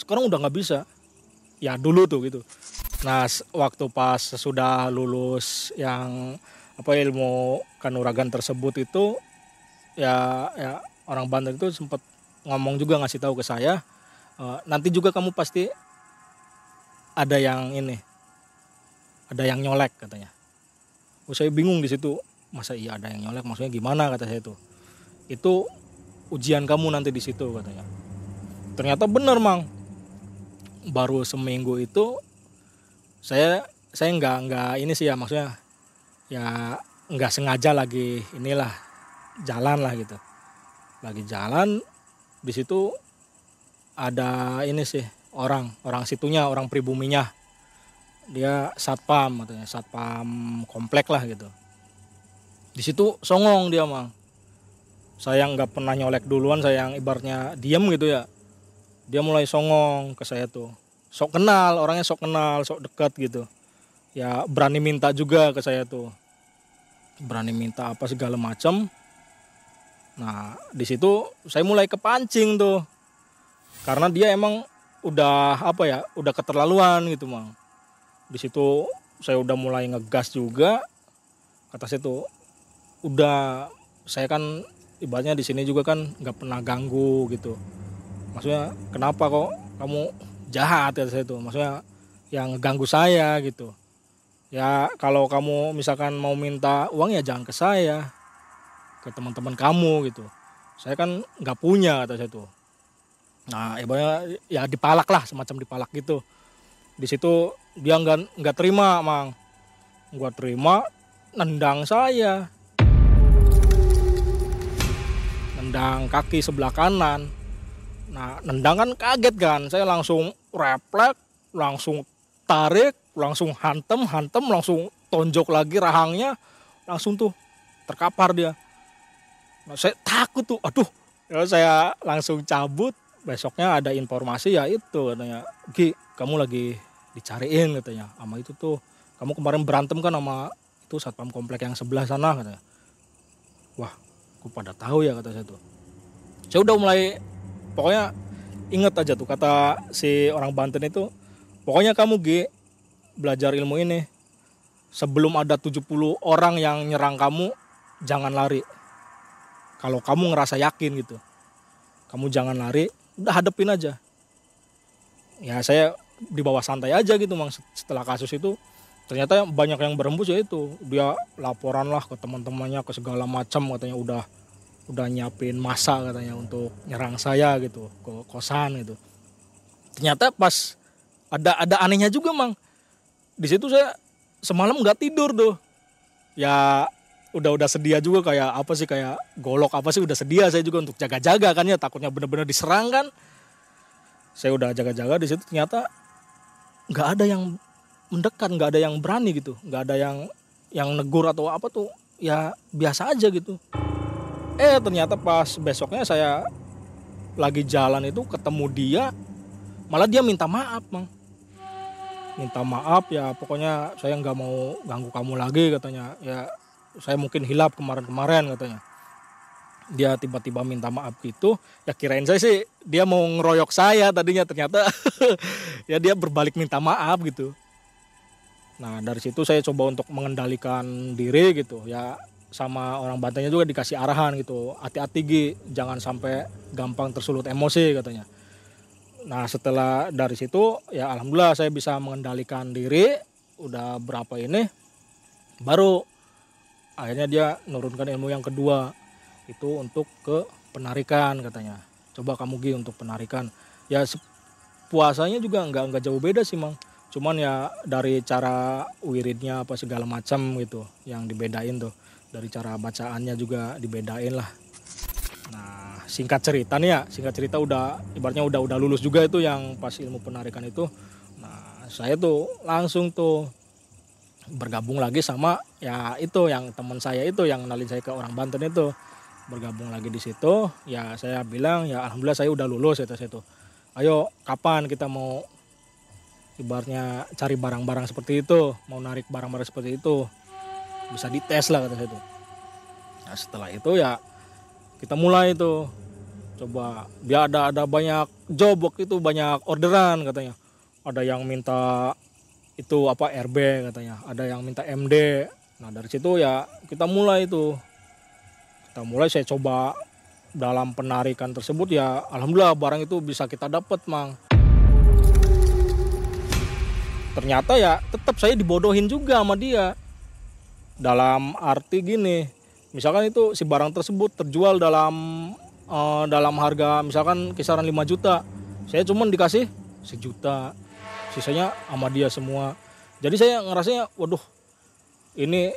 sekarang 0.00 0.26
udah 0.26 0.38
nggak 0.40 0.56
bisa. 0.56 0.88
Ya 1.60 1.76
dulu 1.76 2.08
tuh 2.08 2.24
gitu. 2.24 2.40
Nah 3.04 3.28
waktu 3.52 3.84
pas 3.92 4.18
sudah 4.18 4.88
lulus 4.88 5.74
yang 5.76 6.38
apa 6.78 6.94
ilmu 6.94 7.58
kanuragan 7.82 8.30
tersebut 8.30 8.86
itu 8.86 9.18
ya 9.98 10.46
ya 10.54 10.72
orang 11.10 11.26
Banten 11.26 11.58
itu 11.58 11.74
sempat 11.74 11.98
ngomong 12.46 12.78
juga 12.78 13.02
ngasih 13.02 13.18
tahu 13.18 13.34
ke 13.34 13.42
saya 13.42 13.82
e, 14.38 14.44
nanti 14.62 14.94
juga 14.94 15.10
kamu 15.10 15.34
pasti 15.34 15.66
ada 17.18 17.34
yang 17.34 17.74
ini 17.74 17.98
ada 19.28 19.42
yang 19.42 19.58
nyolek 19.60 19.90
katanya. 19.98 20.30
Oh, 21.28 21.36
saya 21.36 21.50
bingung 21.52 21.82
di 21.82 21.90
situ 21.90 22.16
masa 22.48 22.72
iya 22.72 22.96
ada 22.96 23.12
yang 23.12 23.28
nyolek? 23.28 23.44
Maksudnya 23.44 23.72
gimana? 23.72 24.08
kata 24.08 24.24
saya 24.24 24.40
itu 24.40 24.54
itu 25.28 25.68
ujian 26.32 26.64
kamu 26.64 26.88
nanti 26.92 27.12
di 27.12 27.20
situ 27.20 27.52
katanya. 27.52 27.84
Ternyata 28.76 29.04
benar 29.04 29.36
mang. 29.40 29.68
Baru 30.88 31.20
seminggu 31.24 31.76
itu 31.76 32.16
saya 33.20 33.68
saya 33.92 34.14
nggak 34.16 34.36
nggak 34.48 34.70
ini 34.80 34.92
sih 34.96 35.08
ya 35.10 35.18
maksudnya 35.18 35.58
ya 36.32 36.76
nggak 37.12 37.32
sengaja 37.32 37.76
lagi 37.76 38.24
inilah 38.32 38.72
jalan 39.44 39.84
lah 39.84 39.92
gitu. 39.96 40.16
Lagi 41.04 41.22
jalan 41.28 41.84
di 42.40 42.52
situ 42.54 42.88
ada 43.98 44.62
ini 44.64 44.86
sih 44.88 45.04
orang 45.36 45.68
orang 45.84 46.08
situnya 46.08 46.48
orang 46.48 46.72
pribuminya. 46.72 47.28
Dia 48.28 48.72
satpam 48.76 49.44
katanya 49.44 49.64
satpam 49.68 50.64
komplek 50.68 51.08
lah 51.08 51.24
gitu 51.28 51.48
di 52.78 52.82
situ 52.86 53.18
songong 53.26 53.74
dia 53.74 53.82
mang 53.82 54.14
saya 55.18 55.50
nggak 55.50 55.74
pernah 55.74 55.98
nyolek 55.98 56.30
duluan 56.30 56.62
saya 56.62 56.86
yang 56.86 56.94
ibaratnya 56.94 57.58
diem 57.58 57.82
gitu 57.90 58.06
ya. 58.06 58.30
Dia 59.10 59.18
mulai 59.18 59.50
songong 59.50 60.14
ke 60.14 60.22
saya 60.22 60.46
tuh. 60.46 60.70
Sok 61.10 61.34
kenal 61.34 61.74
orangnya 61.82 62.06
sok 62.06 62.22
kenal 62.22 62.62
sok 62.62 62.86
dekat 62.86 63.12
gitu. 63.18 63.42
Ya 64.14 64.46
berani 64.46 64.78
minta 64.78 65.10
juga 65.10 65.50
ke 65.50 65.58
saya 65.58 65.82
tuh. 65.82 66.14
Berani 67.18 67.50
minta 67.50 67.90
apa 67.90 68.06
segala 68.06 68.38
macam 68.38 68.86
nah 70.18 70.58
di 70.74 70.82
situ 70.82 71.30
saya 71.50 71.66
mulai 71.66 71.90
kepancing 71.90 72.54
tuh. 72.54 72.86
Karena 73.82 74.06
dia 74.06 74.30
emang 74.30 74.62
udah 75.02 75.66
apa 75.66 75.82
ya 75.82 75.98
udah 76.14 76.30
keterlaluan 76.30 77.10
gitu 77.10 77.26
mang. 77.26 77.50
Di 78.30 78.38
situ 78.38 78.86
saya 79.18 79.34
udah 79.42 79.58
mulai 79.58 79.90
ngegas 79.90 80.30
juga. 80.30 80.78
Kata 81.74 81.90
saya 81.90 81.98
tuh 81.98 82.37
udah 83.06 83.70
saya 84.08 84.26
kan 84.26 84.64
ibaratnya 84.98 85.38
di 85.38 85.44
sini 85.46 85.62
juga 85.62 85.86
kan 85.86 86.10
nggak 86.18 86.36
pernah 86.42 86.58
ganggu 86.62 87.30
gitu. 87.30 87.54
Maksudnya 88.34 88.74
kenapa 88.90 89.30
kok 89.30 89.50
kamu 89.78 90.10
jahat 90.50 90.96
ya 90.98 91.06
saya 91.06 91.22
itu 91.22 91.36
maksudnya 91.38 91.82
yang 92.34 92.58
ganggu 92.58 92.84
saya 92.88 93.38
gitu. 93.44 93.70
Ya 94.48 94.88
kalau 94.96 95.28
kamu 95.28 95.76
misalkan 95.76 96.16
mau 96.16 96.32
minta 96.32 96.88
uang 96.90 97.14
ya 97.14 97.22
jangan 97.22 97.44
ke 97.46 97.54
saya. 97.54 98.10
Ke 99.04 99.14
teman-teman 99.14 99.54
kamu 99.54 100.10
gitu. 100.10 100.26
Saya 100.80 100.98
kan 100.98 101.22
nggak 101.38 101.58
punya 101.62 102.02
kata 102.02 102.18
saya 102.18 102.30
tuh. 102.30 102.48
Nah 103.48 103.78
ibaratnya 103.78 104.40
ya 104.50 104.66
dipalak 104.66 105.06
lah 105.06 105.22
semacam 105.22 105.56
dipalak 105.62 105.90
gitu. 105.94 106.24
Di 106.98 107.06
situ 107.06 107.54
dia 107.78 107.94
nggak 107.94 108.34
nggak 108.34 108.56
terima 108.58 108.98
mang. 109.04 109.30
Gua 110.10 110.32
terima 110.32 110.82
nendang 111.36 111.84
saya 111.84 112.48
nendang 115.68 116.08
kaki 116.08 116.40
sebelah 116.40 116.72
kanan 116.72 117.28
Nah, 118.08 118.40
nendang 118.40 118.76
kan 118.76 118.90
kaget 118.96 119.34
kan. 119.36 119.60
Saya 119.68 119.84
langsung 119.84 120.32
refleks, 120.52 121.20
langsung 121.52 122.04
tarik, 122.48 122.96
langsung 123.12 123.52
hantem, 123.52 124.00
hantem, 124.08 124.44
langsung 124.48 124.88
tonjok 125.12 125.52
lagi 125.52 125.76
rahangnya. 125.76 126.36
Langsung 126.88 127.20
tuh 127.20 127.32
terkapar 127.84 128.32
dia. 128.32 128.56
Nah, 129.68 129.76
saya 129.76 129.92
takut 130.00 130.44
tuh. 130.44 130.60
Aduh, 130.64 130.88
ya 131.28 131.44
saya 131.44 131.72
langsung 132.00 132.40
cabut. 132.48 132.96
Besoknya 133.28 133.76
ada 133.76 133.92
informasi 133.92 134.56
ya 134.56 134.64
itu 134.64 135.12
katanya. 135.12 135.44
Gi, 135.76 135.92
kamu 136.16 136.40
lagi 136.40 136.80
dicariin 137.12 137.76
katanya. 137.76 138.08
Sama 138.16 138.40
itu 138.40 138.56
tuh. 138.56 138.80
Kamu 139.20 139.36
kemarin 139.36 139.66
berantem 139.66 139.98
kan 140.00 140.14
sama 140.14 140.48
itu 140.88 140.96
satpam 140.96 141.28
komplek 141.28 141.60
yang 141.60 141.76
sebelah 141.76 142.08
sana 142.08 142.32
katanya. 142.32 142.62
Wah, 143.76 143.92
aku 144.48 144.56
pada 144.64 144.72
tahu 144.72 145.04
ya 145.04 145.12
kata 145.12 145.36
saya 145.36 145.44
tuh. 145.44 145.60
Saya 146.48 146.64
udah 146.64 146.74
mulai 146.80 147.20
pokoknya 147.76 148.16
inget 148.72 148.96
aja 148.96 149.12
tuh 149.12 149.28
kata 149.28 149.76
si 149.92 150.32
orang 150.32 150.56
Banten 150.56 150.80
itu 150.80 151.12
pokoknya 151.68 151.92
kamu 151.92 152.16
G 152.24 152.28
belajar 153.20 153.52
ilmu 153.52 153.76
ini. 153.76 154.08
Sebelum 154.88 155.36
ada 155.36 155.60
70 155.60 155.84
orang 156.24 156.56
yang 156.56 156.88
nyerang 156.88 157.20
kamu 157.20 157.52
jangan 158.08 158.32
lari. 158.32 158.64
Kalau 159.84 160.00
kamu 160.00 160.32
ngerasa 160.32 160.56
yakin 160.56 161.04
gitu 161.04 161.20
kamu 162.08 162.32
jangan 162.32 162.56
lari 162.56 162.88
udah 163.20 163.32
hadepin 163.36 163.68
aja. 163.68 164.00
Ya 165.38 165.60
saya 165.60 165.92
di 166.18 166.40
bawah 166.40 166.64
santai 166.64 166.96
aja 166.96 167.14
gitu 167.20 167.36
mang. 167.36 167.52
Setelah 167.76 168.02
kasus 168.02 168.32
itu 168.32 168.56
ternyata 169.06 169.44
banyak 169.44 169.76
yang 169.76 169.94
berembus 169.94 170.32
ya 170.32 170.40
itu. 170.40 170.72
Dia 170.88 171.12
laporan 171.36 171.92
lah 171.92 172.00
ke 172.00 172.16
teman-temannya 172.16 172.80
ke 172.80 172.96
segala 172.96 173.28
macam 173.28 173.76
katanya 173.76 173.96
udah 174.00 174.22
udah 174.88 175.06
nyiapin 175.06 175.60
masa 175.60 176.00
katanya 176.00 176.32
untuk 176.32 176.72
nyerang 176.88 177.20
saya 177.20 177.60
gitu 177.60 177.92
ke 178.00 178.12
kosan 178.24 178.80
gitu. 178.80 178.96
Ternyata 179.92 180.32
pas 180.32 180.74
ada 181.28 181.60
ada 181.60 181.76
anehnya 181.84 182.08
juga 182.08 182.32
mang. 182.32 182.56
Di 183.36 183.46
situ 183.52 183.68
saya 183.68 183.92
semalam 184.40 184.80
nggak 184.80 184.96
tidur 184.96 185.36
tuh. 185.36 185.54
Ya 186.32 186.88
udah 187.36 187.52
udah 187.60 187.68
sedia 187.68 188.00
juga 188.00 188.32
kayak 188.32 188.48
apa 188.56 188.72
sih 188.72 188.88
kayak 188.88 189.20
golok 189.36 189.76
apa 189.76 189.92
sih 189.92 190.00
udah 190.00 190.16
sedia 190.16 190.48
saya 190.48 190.64
juga 190.64 190.80
untuk 190.80 190.96
jaga-jaga 190.96 191.52
kan 191.52 191.68
ya 191.68 191.76
takutnya 191.76 192.08
bener-bener 192.08 192.48
diserang 192.48 192.88
kan. 192.88 193.06
Saya 194.32 194.56
udah 194.56 194.72
jaga-jaga 194.72 195.20
di 195.20 195.26
situ 195.28 195.44
ternyata 195.44 195.84
nggak 196.88 197.08
ada 197.12 197.24
yang 197.28 197.60
mendekat 198.08 198.48
nggak 198.48 198.68
ada 198.72 198.80
yang 198.80 198.96
berani 199.04 199.36
gitu. 199.36 199.52
Nggak 199.60 199.84
ada 199.84 199.94
yang 200.00 200.16
yang 200.72 200.96
negur 200.96 201.28
atau 201.28 201.52
apa 201.52 201.68
tuh 201.68 201.92
ya 202.16 202.56
biasa 202.72 203.12
aja 203.12 203.28
gitu 203.28 203.60
eh 204.58 204.76
ternyata 204.82 205.14
pas 205.14 205.54
besoknya 205.54 206.02
saya 206.02 206.42
lagi 207.38 207.62
jalan 207.62 208.10
itu 208.10 208.26
ketemu 208.26 208.64
dia 208.74 209.04
malah 209.86 210.10
dia 210.10 210.20
minta 210.20 210.50
maaf 210.50 210.82
mang. 210.90 211.06
Minta 212.34 212.66
maaf 212.66 213.06
ya 213.10 213.30
pokoknya 213.38 213.94
saya 214.02 214.18
nggak 214.18 214.36
mau 214.36 214.74
ganggu 214.82 215.14
kamu 215.14 215.32
lagi 215.38 215.64
katanya. 215.70 216.18
Ya 216.18 216.50
saya 216.98 217.14
mungkin 217.14 217.46
hilap 217.46 217.78
kemarin-kemarin 217.78 218.50
katanya. 218.58 218.82
Dia 219.94 220.18
tiba-tiba 220.18 220.66
minta 220.66 220.90
maaf 220.92 221.16
gitu 221.24 221.56
ya 221.88 221.96
kirain 221.96 222.26
saya 222.28 222.36
sih 222.36 222.66
dia 222.84 223.08
mau 223.08 223.22
ngeroyok 223.22 223.70
saya 223.70 224.10
tadinya 224.10 224.42
ternyata. 224.42 224.82
Ya 225.88 225.96
dia 225.96 226.12
berbalik 226.12 226.52
minta 226.52 226.76
maaf 226.76 227.16
gitu. 227.24 227.56
Nah 228.76 229.00
dari 229.00 229.24
situ 229.24 229.40
saya 229.40 229.64
coba 229.64 229.88
untuk 229.88 230.04
mengendalikan 230.12 230.84
diri 231.16 231.56
gitu 231.56 231.80
ya 231.88 232.20
sama 232.48 232.96
orang 232.96 233.20
Bantennya 233.20 233.52
juga 233.52 233.68
dikasih 233.68 234.00
arahan 234.00 234.36
gitu 234.40 234.72
hati-hati 234.80 235.20
Gi. 235.24 235.44
Jangan 235.72 236.00
sampai 236.00 236.48
gampang 236.72 237.12
tersulut 237.12 237.44
emosi 237.44 237.92
katanya. 237.92 238.24
Nah 239.28 239.44
setelah 239.44 240.08
dari 240.08 240.32
situ 240.32 240.80
ya 240.88 241.12
alhamdulillah 241.12 241.52
saya 241.52 241.68
bisa 241.68 241.96
mengendalikan 242.00 242.72
diri. 242.72 243.12
Udah 243.60 244.00
berapa 244.00 244.40
ini? 244.40 244.64
Baru. 245.60 246.04
Akhirnya 246.98 247.26
dia 247.30 247.46
nurunkan 247.68 248.10
ilmu 248.10 248.32
yang 248.32 248.42
kedua. 248.42 248.90
Itu 249.46 249.78
untuk 249.78 250.08
ke 250.24 250.48
penarikan 250.72 251.38
katanya. 251.44 251.78
Coba 252.16 252.34
kamu 252.34 252.54
Gi 252.64 252.72
untuk 252.74 252.96
penarikan. 252.96 253.52
Ya 253.92 254.02
puasanya 254.88 255.36
juga 255.38 255.62
nggak 255.68 255.84
nggak 255.92 256.02
jauh 256.02 256.18
beda 256.18 256.42
sih 256.48 256.56
mang. 256.56 256.74
Cuman 257.12 257.40
ya 257.40 257.72
dari 257.84 258.20
cara 258.24 258.84
wiridnya 259.04 259.64
apa 259.64 259.76
segala 259.76 260.04
macam 260.04 260.56
gitu 260.60 260.84
yang 261.08 261.24
dibedain 261.24 261.80
tuh 261.80 261.92
dari 262.28 262.48
cara 262.52 262.76
bacaannya 262.76 263.34
juga 263.36 263.76
dibedain 263.80 264.36
lah. 264.36 264.48
Nah 265.52 266.04
singkat 266.04 266.40
cerita 266.44 266.76
nih 266.76 266.90
ya 266.92 267.00
singkat 267.08 267.32
cerita 267.32 267.56
udah 267.56 268.00
ibaratnya 268.16 268.44
udah 268.44 268.60
udah 268.64 268.76
lulus 268.76 269.00
juga 269.00 269.24
itu 269.24 269.40
yang 269.40 269.76
pas 269.80 269.92
ilmu 269.96 270.20
penarikan 270.20 270.64
itu. 270.64 270.84
Nah 271.40 271.88
saya 271.88 272.16
tuh 272.20 272.48
langsung 272.64 273.08
tuh 273.12 273.48
bergabung 274.48 274.96
lagi 274.96 275.20
sama 275.20 275.60
ya 275.80 276.16
itu 276.16 276.48
yang 276.48 276.72
teman 276.72 277.00
saya 277.00 277.20
itu 277.24 277.44
yang 277.44 277.68
kenalin 277.68 277.88
saya 277.88 278.00
ke 278.04 278.12
orang 278.12 278.32
Banten 278.36 278.60
itu. 278.64 278.92
Bergabung 279.48 279.88
lagi 279.88 280.12
di 280.12 280.20
situ 280.20 280.68
ya 280.84 281.16
saya 281.16 281.40
bilang 281.40 281.88
ya 281.88 282.04
alhamdulillah 282.04 282.36
saya 282.36 282.52
udah 282.52 282.68
lulus 282.68 283.00
itu 283.00 283.16
tuh. 283.28 283.40
Ayo 283.96 284.28
kapan 284.44 284.84
kita 284.84 285.08
mau 285.08 285.40
ibaratnya 286.60 287.24
cari 287.38 287.56
barang-barang 287.56 288.10
seperti 288.10 288.44
itu 288.44 288.74
mau 288.90 289.00
narik 289.00 289.24
barang-barang 289.30 289.64
seperti 289.64 289.96
itu 289.96 290.28
bisa 291.12 291.26
dites 291.32 291.72
lah 291.72 291.84
kata 291.84 291.94
saya 291.96 292.08
itu 292.08 292.18
nah 293.28 293.34
setelah 293.36 293.68
itu 293.72 293.90
ya 293.96 294.16
kita 294.98 295.14
mulai 295.14 295.54
itu 295.54 295.86
coba 296.58 297.06
dia 297.22 297.46
ada 297.46 297.70
ada 297.70 297.86
banyak 297.86 298.26
job 298.50 298.90
itu 298.98 299.22
banyak 299.22 299.62
orderan 299.70 300.26
katanya. 300.26 300.54
Ada 301.06 301.24
yang 301.24 301.46
minta 301.46 302.12
itu 302.74 303.06
apa 303.06 303.30
RB 303.30 303.88
katanya. 303.88 304.18
Ada 304.26 304.44
yang 304.50 304.66
minta 304.66 304.82
MD 304.82 305.46
nah 305.78 305.94
dari 305.94 306.10
situ 306.10 306.42
ya 306.42 306.66
kita 306.90 307.06
mulai 307.06 307.46
itu 307.46 307.78
kita 308.90 309.06
mulai 309.06 309.30
saya 309.30 309.46
coba 309.46 309.94
dalam 310.50 310.90
penarikan 310.90 311.54
tersebut 311.54 311.94
ya 311.94 312.26
alhamdulillah 312.34 312.74
barang 312.74 313.06
itu 313.06 313.22
bisa 313.22 313.46
kita 313.46 313.70
dapat 313.70 314.02
mang. 314.10 314.34
Ternyata 317.38 317.78
ya 317.78 318.02
tetap 318.10 318.34
saya 318.42 318.58
dibodohin 318.58 319.06
juga 319.06 319.38
sama 319.38 319.54
dia 319.54 319.94
dalam 320.98 321.54
arti 321.56 322.02
gini 322.02 322.44
misalkan 322.90 323.30
itu 323.30 323.54
si 323.54 323.62
barang 323.62 323.94
tersebut 323.94 324.34
terjual 324.44 324.82
dalam 324.82 325.14
uh, 325.86 326.26
dalam 326.26 326.54
harga 326.58 327.06
misalkan 327.06 327.54
kisaran 327.54 327.86
5 327.86 328.10
juta 328.10 328.42
saya 328.88 329.04
cuma 329.04 329.28
dikasih 329.28 329.68
sejuta 330.00 330.72
sisanya 331.36 331.76
sama 331.86 332.08
dia 332.08 332.32
semua. 332.32 332.72
Jadi 333.20 333.36
saya 333.36 333.60
ngerasanya 333.60 334.08
waduh 334.16 334.40
ini 335.36 335.74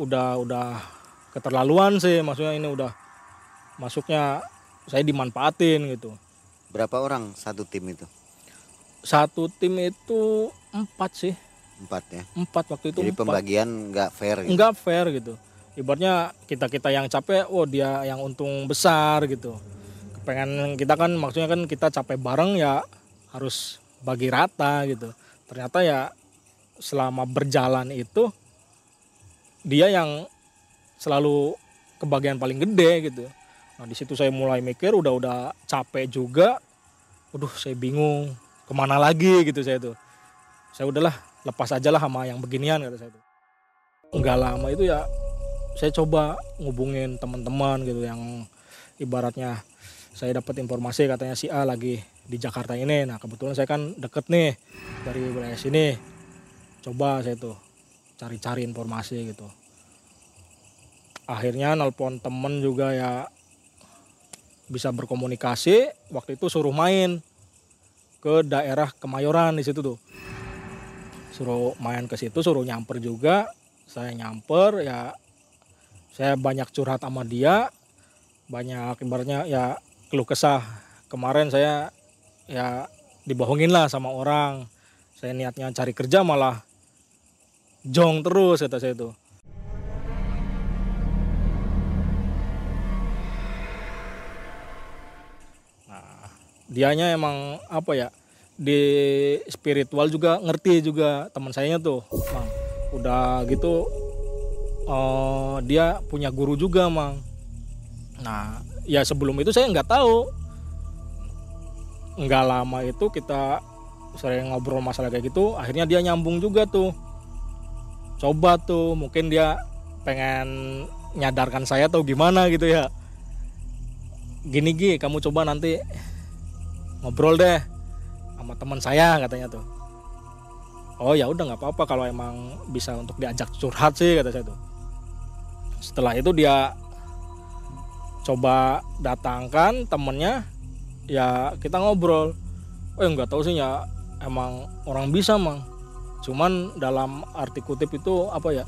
udah 0.00 0.40
udah 0.40 0.66
keterlaluan 1.36 2.00
sih 2.00 2.24
maksudnya 2.24 2.56
ini 2.56 2.64
udah 2.64 2.96
masuknya 3.76 4.40
saya 4.88 5.04
dimanfaatin 5.04 5.84
gitu. 5.92 6.16
Berapa 6.72 6.96
orang 7.04 7.36
satu 7.36 7.68
tim 7.68 7.84
itu? 7.92 8.08
Satu 9.04 9.52
tim 9.52 9.76
itu 9.78 10.48
empat 10.72 11.12
sih 11.12 11.34
empat 11.82 12.04
ya. 12.12 12.22
Empat 12.32 12.64
waktu 12.72 12.86
itu 12.92 12.98
jadi 13.04 13.12
empat. 13.12 13.20
pembagian 13.20 13.68
nggak 13.92 14.10
fair 14.14 14.36
gitu. 14.44 14.52
nggak 14.56 14.72
fair 14.76 15.06
gitu. 15.12 15.32
Ibaratnya 15.76 16.32
kita 16.48 16.66
kita 16.72 16.88
yang 16.88 17.06
capek 17.12 17.44
oh 17.52 17.68
dia 17.68 18.04
yang 18.08 18.20
untung 18.24 18.64
besar 18.64 19.28
gitu. 19.28 19.60
Pengen 20.24 20.74
kita 20.80 20.96
kan 20.96 21.12
maksudnya 21.14 21.52
kan 21.52 21.68
kita 21.68 21.92
capek 21.92 22.16
bareng 22.16 22.56
ya 22.56 22.80
harus 23.36 23.76
bagi 24.00 24.32
rata 24.32 24.88
gitu. 24.88 25.12
Ternyata 25.46 25.84
ya 25.84 26.10
selama 26.80 27.28
berjalan 27.28 27.92
itu 27.92 28.32
dia 29.64 29.92
yang 29.92 30.24
selalu 30.96 31.56
kebagian 32.00 32.40
paling 32.40 32.56
gede 32.56 33.12
gitu. 33.12 33.24
Nah 33.76 33.84
di 33.84 33.92
situ 33.92 34.16
saya 34.16 34.32
mulai 34.32 34.64
mikir 34.64 34.96
udah 34.96 35.12
udah 35.12 35.38
capek 35.68 36.08
juga 36.08 36.56
waduh 37.36 37.52
saya 37.52 37.76
bingung 37.76 38.32
ke 38.64 38.72
mana 38.72 38.96
lagi 38.96 39.44
gitu 39.44 39.60
saya 39.60 39.76
tuh. 39.76 39.96
Saya 40.72 40.88
udahlah 40.88 41.16
lepas 41.46 41.70
aja 41.70 41.88
lah 41.94 42.02
sama 42.02 42.26
yang 42.26 42.42
beginian 42.42 42.82
kata 42.82 42.98
saya 42.98 43.10
tuh. 43.14 43.22
Nggak 44.18 44.36
lama 44.36 44.66
itu 44.74 44.82
ya 44.90 45.06
saya 45.78 45.94
coba 45.94 46.34
ngubungin 46.58 47.22
teman-teman 47.22 47.86
gitu 47.86 48.02
yang 48.02 48.48
ibaratnya 48.98 49.62
saya 50.16 50.40
dapat 50.40 50.58
informasi 50.64 51.06
katanya 51.06 51.36
si 51.38 51.46
A 51.46 51.62
lagi 51.62 52.02
di 52.26 52.36
Jakarta 52.40 52.74
ini. 52.74 53.06
Nah 53.06 53.22
kebetulan 53.22 53.54
saya 53.54 53.70
kan 53.70 53.94
deket 53.94 54.26
nih 54.26 54.58
dari 55.06 55.22
wilayah 55.30 55.54
sini. 55.54 55.94
Coba 56.82 57.22
saya 57.22 57.38
tuh 57.38 57.54
cari-cari 58.16 58.66
informasi 58.66 59.30
gitu. 59.30 59.46
Akhirnya 61.28 61.76
nelpon 61.76 62.18
temen 62.18 62.64
juga 62.64 62.96
ya 62.96 63.28
bisa 64.66 64.90
berkomunikasi. 64.90 65.92
Waktu 66.10 66.40
itu 66.40 66.48
suruh 66.48 66.72
main 66.72 67.20
ke 68.24 68.42
daerah 68.46 68.90
Kemayoran 68.96 69.60
di 69.60 69.62
situ 69.62 69.84
tuh. 69.84 69.98
Suruh 71.36 71.76
main 71.76 72.08
ke 72.08 72.16
situ, 72.16 72.40
suruh 72.40 72.64
nyamper 72.64 72.96
juga. 72.96 73.44
Saya 73.84 74.16
nyamper 74.16 74.80
ya 74.80 75.12
saya 76.16 76.32
banyak 76.40 76.72
curhat 76.72 77.04
sama 77.04 77.28
dia. 77.28 77.68
Banyak 78.48 79.04
ibaratnya 79.04 79.44
ya 79.44 79.76
keluh 80.08 80.24
kesah. 80.24 80.64
Kemarin 81.12 81.52
saya 81.52 81.92
ya 82.48 82.88
dibohongin 83.28 83.68
lah 83.68 83.92
sama 83.92 84.08
orang. 84.08 84.64
Saya 85.12 85.36
niatnya 85.36 85.68
cari 85.76 85.92
kerja 85.92 86.24
malah 86.24 86.64
jong 87.84 88.24
terus 88.24 88.64
kata 88.64 88.80
saya 88.80 88.96
itu. 88.96 89.12
dianya 96.66 97.14
emang 97.14 97.62
apa 97.70 97.94
ya 97.94 98.08
di 98.56 98.82
spiritual 99.52 100.08
juga 100.08 100.40
ngerti 100.40 100.80
juga 100.80 101.28
teman 101.30 101.52
saya 101.52 101.76
tuh 101.76 102.00
mang. 102.32 102.48
Udah 102.96 103.44
gitu 103.44 103.84
uh, 104.88 105.60
dia 105.60 106.00
punya 106.08 106.32
guru 106.32 106.56
juga 106.56 106.88
mang. 106.88 107.20
Nah 108.24 108.64
ya 108.88 109.04
sebelum 109.04 109.36
itu 109.44 109.52
saya 109.52 109.68
nggak 109.68 109.92
tahu. 109.92 110.24
Nggak 112.16 112.44
lama 112.48 112.78
itu 112.80 113.12
kita 113.12 113.60
sering 114.16 114.48
ngobrol 114.48 114.80
masalah 114.80 115.12
kayak 115.12 115.28
gitu 115.28 115.52
akhirnya 115.60 115.84
dia 115.84 116.00
nyambung 116.00 116.40
juga 116.40 116.64
tuh. 116.64 116.96
Coba 118.16 118.56
tuh 118.56 118.96
mungkin 118.96 119.28
dia 119.28 119.60
pengen 120.08 120.88
nyadarkan 121.12 121.68
saya 121.68 121.92
atau 121.92 122.00
gimana 122.00 122.48
gitu 122.48 122.64
ya. 122.64 122.88
Gini 124.48 124.72
gini 124.72 124.96
kamu 124.96 125.20
coba 125.20 125.44
nanti 125.44 125.76
ngobrol 127.04 127.36
deh 127.36 127.75
sama 128.46 128.54
teman 128.54 128.78
saya 128.78 129.18
katanya 129.18 129.50
tuh. 129.50 129.64
Oh 131.02 131.18
ya 131.18 131.26
udah 131.26 131.50
nggak 131.50 131.60
apa-apa 131.60 131.82
kalau 131.82 132.06
emang 132.06 132.54
bisa 132.70 132.94
untuk 132.94 133.18
diajak 133.18 133.50
curhat 133.58 133.98
sih 133.98 134.14
kata 134.14 134.30
saya 134.30 134.46
tuh. 134.46 134.58
Setelah 135.82 136.14
itu 136.14 136.30
dia 136.30 136.70
coba 138.22 138.86
datangkan 139.02 139.82
temennya 139.90 140.46
ya 141.10 141.58
kita 141.58 141.82
ngobrol. 141.82 142.38
Oh 142.94 143.02
nggak 143.02 143.26
tahu 143.26 143.42
sih 143.42 143.58
ya 143.58 143.82
emang 144.22 144.70
orang 144.86 145.10
bisa 145.10 145.34
mang. 145.34 145.66
Cuman 146.22 146.78
dalam 146.78 147.26
arti 147.34 147.58
kutip 147.66 147.90
itu 147.90 148.30
apa 148.30 148.54
ya 148.54 148.64